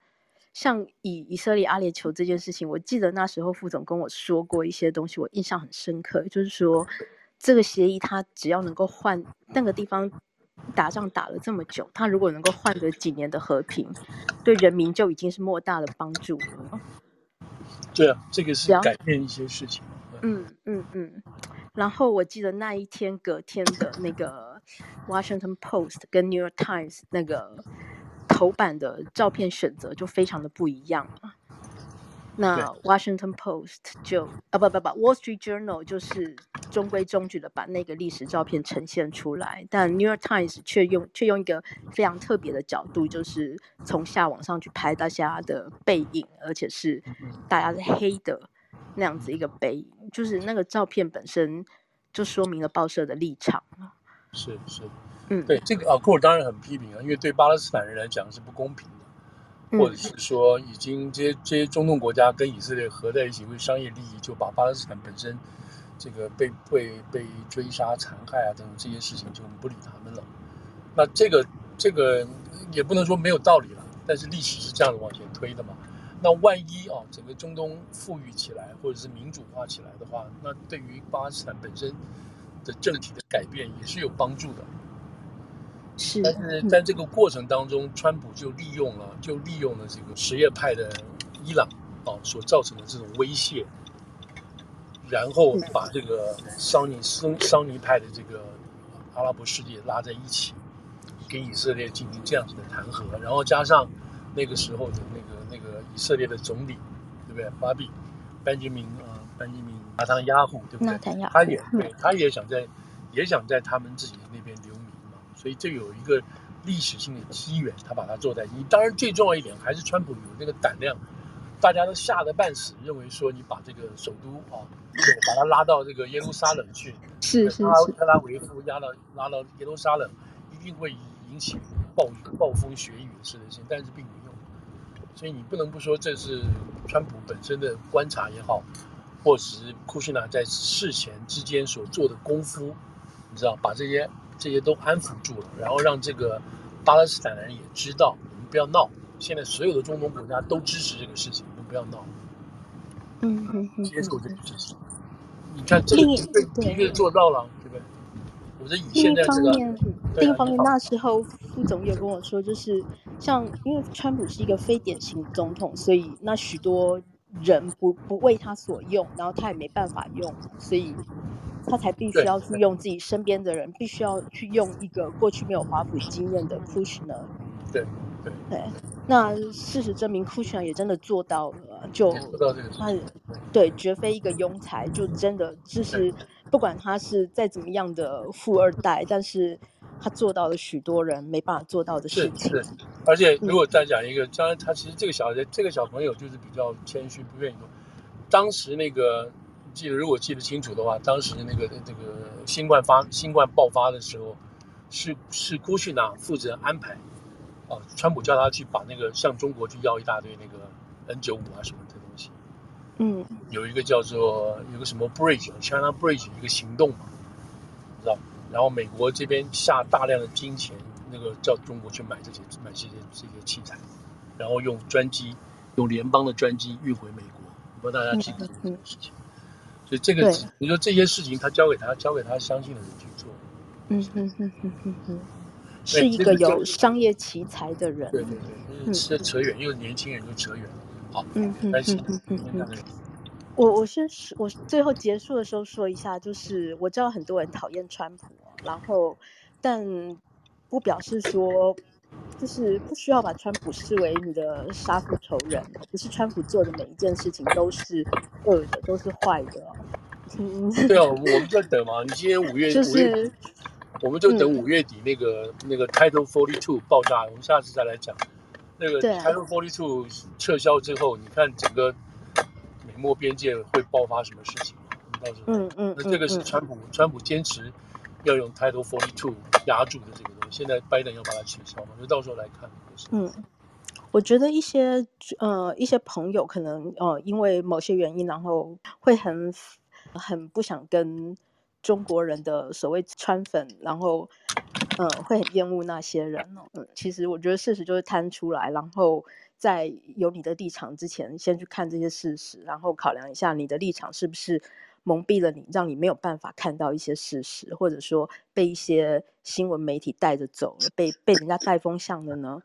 [0.55, 6.25] 像以以色列阿联酋这件事情，我记得那时候副总跟我说过一些东西，我印象很深刻。
[6.25, 6.85] 就是说，
[7.39, 10.11] 这个协议他只要能够换那个地方
[10.75, 13.89] 打仗打了这么久，他如果能够换得几年的和平，
[14.43, 16.81] 对人民就已经是莫大的帮助了。
[17.95, 19.85] 对啊，这个是改变一些事情。
[20.23, 21.23] 嗯嗯嗯。
[21.75, 24.61] 然后我记得那一天隔天的那个
[25.07, 27.63] Washington Post 跟 New York Times 那个。
[28.29, 31.35] 头版的照片选择就非常的不一样了。
[32.41, 36.37] 那 Washington Post 就啊不不不 Wall Street Journal 就是
[36.71, 41.61] 中规中矩的把那个历史照片呈现出来，但 New York Times 却用却用一个
[41.91, 47.03] 非常特别的角度，就是从下往上去拍大家的背影，而且是
[47.49, 48.49] 大家是黑的
[48.95, 51.65] 那样子一个背影，就是那个照片本身
[52.13, 53.65] 就说明了报社的立场。
[54.33, 54.83] 是是。
[55.31, 59.05] 嗯，对这个啊，库尔当然很批评啊，因为对巴勒斯坦人来讲是不公平的，
[59.73, 65.39] 嗯、或者是说已经这些这些中东国家跟以色列合在一起为商业利益，就把巴勒斯坦本身
[65.99, 70.23] 这个被被被追杀残害啊等等这些事情就不理他们了。
[70.95, 71.45] 那这个
[71.77, 72.27] 这个
[72.73, 75.75] 也不能说没有道理了，但是历史是这样子往前推的嘛。
[76.21, 81.93] 那万一啊整个中东富裕起来或者是民主化起来的话，那对于巴勒斯坦本身
[82.65, 84.65] 的政体的改变也是有帮助的。
[85.99, 90.89] 是，但是在这个过程当中，川普就利用了，就利用了这个什叶派的
[91.45, 91.69] 伊朗
[92.07, 93.67] 啊所造成的这种威胁，
[95.11, 98.45] 然后把这个桑尼桑桑尼派的这个
[99.15, 100.55] 阿拉伯世界拉在一起，
[101.29, 103.89] 跟以色列进行这样子的弹劾，然后加上
[104.35, 106.79] 那个时候的那个那个以色列的总理，
[107.27, 107.51] 对不对？
[107.59, 107.91] 巴比，
[108.45, 111.29] 班杰明啊，班杰明纳坦雅胡，对不对？
[111.33, 112.67] 他也对，他也想在，
[113.13, 114.38] 也想在他们自己的那
[115.39, 116.21] 所以这有一个
[116.65, 118.45] 历史性的机缘，他把它做在。
[118.57, 120.97] 你当然最重要一点还是川普有那个胆量。
[121.61, 124.63] 大家都吓得半死，认为说你把这个首都啊，
[124.93, 128.87] 对，把他拉到这个耶路撒冷去，是是是，特拉维夫压到
[129.17, 130.09] 拉到耶路撒冷，
[130.53, 130.93] 一定会
[131.33, 131.59] 引起
[131.97, 134.33] 暴雨、暴风雪雨的事情，但是并没有。
[135.17, 136.41] 所以你不能不说这是
[136.87, 138.63] 川普本身的观察也好，
[139.25, 142.73] 或者是库什纳在事前之间所做的功夫，
[143.33, 144.09] 你知道，把这些
[144.39, 146.41] 这些都安抚住了，然后让这个
[146.85, 148.89] 巴勒斯坦人也知道，我们不要闹。
[149.19, 152.05] 现在所有的中东国家都支持这个事情，我们不要闹。
[153.21, 154.77] 嗯嗯嗯，接受这个事情。
[155.57, 156.03] 你看这个
[156.55, 157.83] 的确做到了，对不对？
[158.63, 159.51] 我这以现在这个。
[159.51, 159.79] 另一方面，
[160.17, 162.81] 另一方面，那时候副总也跟我说，就是
[163.19, 167.01] 像因为川普是一个非典型总统，所以那许多
[167.43, 170.95] 人不不为他所用，然后他也没办法用，所以
[171.69, 177.25] 他才必须要去用自己身边的人，必须要去用一个过去没有华府经验的 Kushner。
[177.73, 177.85] 对
[178.25, 178.63] 对对。
[179.07, 182.13] 那事实证明，，Kushner 也真的做到了，就
[182.73, 182.95] 他
[183.53, 186.13] 对绝非一个庸才，就真的就是
[186.51, 189.59] 不管他是再怎么样的富二代，但是
[190.01, 192.51] 他做到了许多人没办法做到的事情。
[192.51, 192.71] 是，是，
[193.07, 197.67] 而且如果再讲一个，当然、嗯、他其实这个小孩，这个小朋友就是比较谦虚，不愿意做。
[198.31, 199.31] 当时那个
[199.75, 204.37] 记得，如果记得清楚的话，当时那个这个新冠发新冠爆发的时候，
[204.91, 206.99] 是是库什纳负责安排。
[207.69, 210.71] 啊，川普叫他去把那个向中国去要一大堆那个
[211.07, 212.31] N 九五啊什么的东西，
[212.97, 217.01] 嗯，有一个叫做有个什么 Bridge，China Bridge 一个行动嘛，
[218.01, 218.17] 知道？
[218.51, 220.75] 然后美国这边下大量的金钱，
[221.11, 223.77] 那个叫中国去买这些买这些这些器材，
[224.39, 225.37] 然后用专机
[225.77, 227.43] 用联邦的专机运回美国，
[227.77, 229.13] 我不知道大家记不记得这个事情？
[229.89, 233.27] 所以这个你说这些事情他交给他交给他相信的人去做，
[233.89, 235.21] 嗯哼哼哼哼哼。
[235.87, 238.11] 是一个有商业奇才的人。
[238.11, 238.37] 对对
[238.85, 240.71] 对，扯扯远，因为年轻人就扯远了。
[241.11, 242.69] 好，嗯嗯嗯嗯嗯。
[243.55, 249.17] 我我先我最后结束的时候说一下，就是我知道很多人讨厌川普，然后
[249.63, 249.87] 但
[250.69, 251.75] 不表示说，
[252.39, 258.07] 就是不需要把川普视为你的杀父仇人，不是川普做的每一件事情都是
[258.45, 259.63] 恶的，都是坏的。
[260.39, 262.03] 嗯，对啊，我们在等嘛。
[262.05, 263.31] 你今天五月 就是。
[264.01, 268.15] 我们就等五月底那个、嗯、那个 Title Forty Two 爆炸，我们下次再来讲。
[268.77, 270.07] 那个 Title Forty Two
[270.39, 271.93] 撤销之后，你看整个
[272.87, 274.77] 美墨边界会爆发什么事情？
[275.21, 277.73] 到时候嗯嗯，那这个是川普、嗯、川普坚持
[278.23, 279.35] 要用 Title Forty Two
[279.67, 281.91] 压住的这个现在拜登要把它取消嘛？
[282.01, 282.71] 就到时候来看。
[283.11, 283.31] 嗯，
[284.11, 285.07] 我觉得一些
[285.39, 289.53] 呃一些朋友可能呃因为某些原因，然后会很
[290.13, 291.37] 很不想跟。
[291.81, 294.29] 中国人的所谓川粉，然后，
[294.99, 296.63] 嗯，会很厌恶那些人哦。
[296.75, 299.25] 嗯，其实我觉得事实就是摊出来，然后
[299.57, 304.61] 在有你的立场之前，先去看这些事实，然后考量一下你的立场是不是
[305.09, 312.61] 蒙蔽了你，让你没有办法看到一些事实，或者说被一些新闻媒体带着走了，被被人家带风向的呢？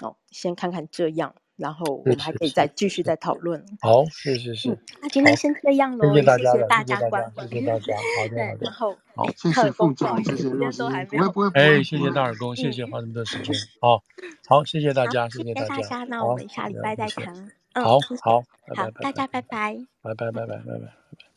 [0.00, 1.34] 哦，先看看这样。
[1.54, 3.62] 然后我们还可以再继续再讨论。
[3.80, 4.76] 好，是是是。
[5.02, 7.94] 那今天先这样喽，谢谢大家关注，谢谢大家。
[7.94, 10.82] 好的，然后好，谢 谢副总，谢谢老师。
[11.10, 13.54] 不会不会，哎，谢谢大耳公，谢谢花这么多时间。
[13.80, 14.02] 好，
[14.48, 16.04] 好，谢谢大家，谢谢大家。
[16.04, 17.52] 那我们下礼拜再谈。
[17.74, 18.42] 好好，
[18.74, 19.78] 好，大家拜拜。
[20.00, 21.31] 拜拜拜拜拜拜。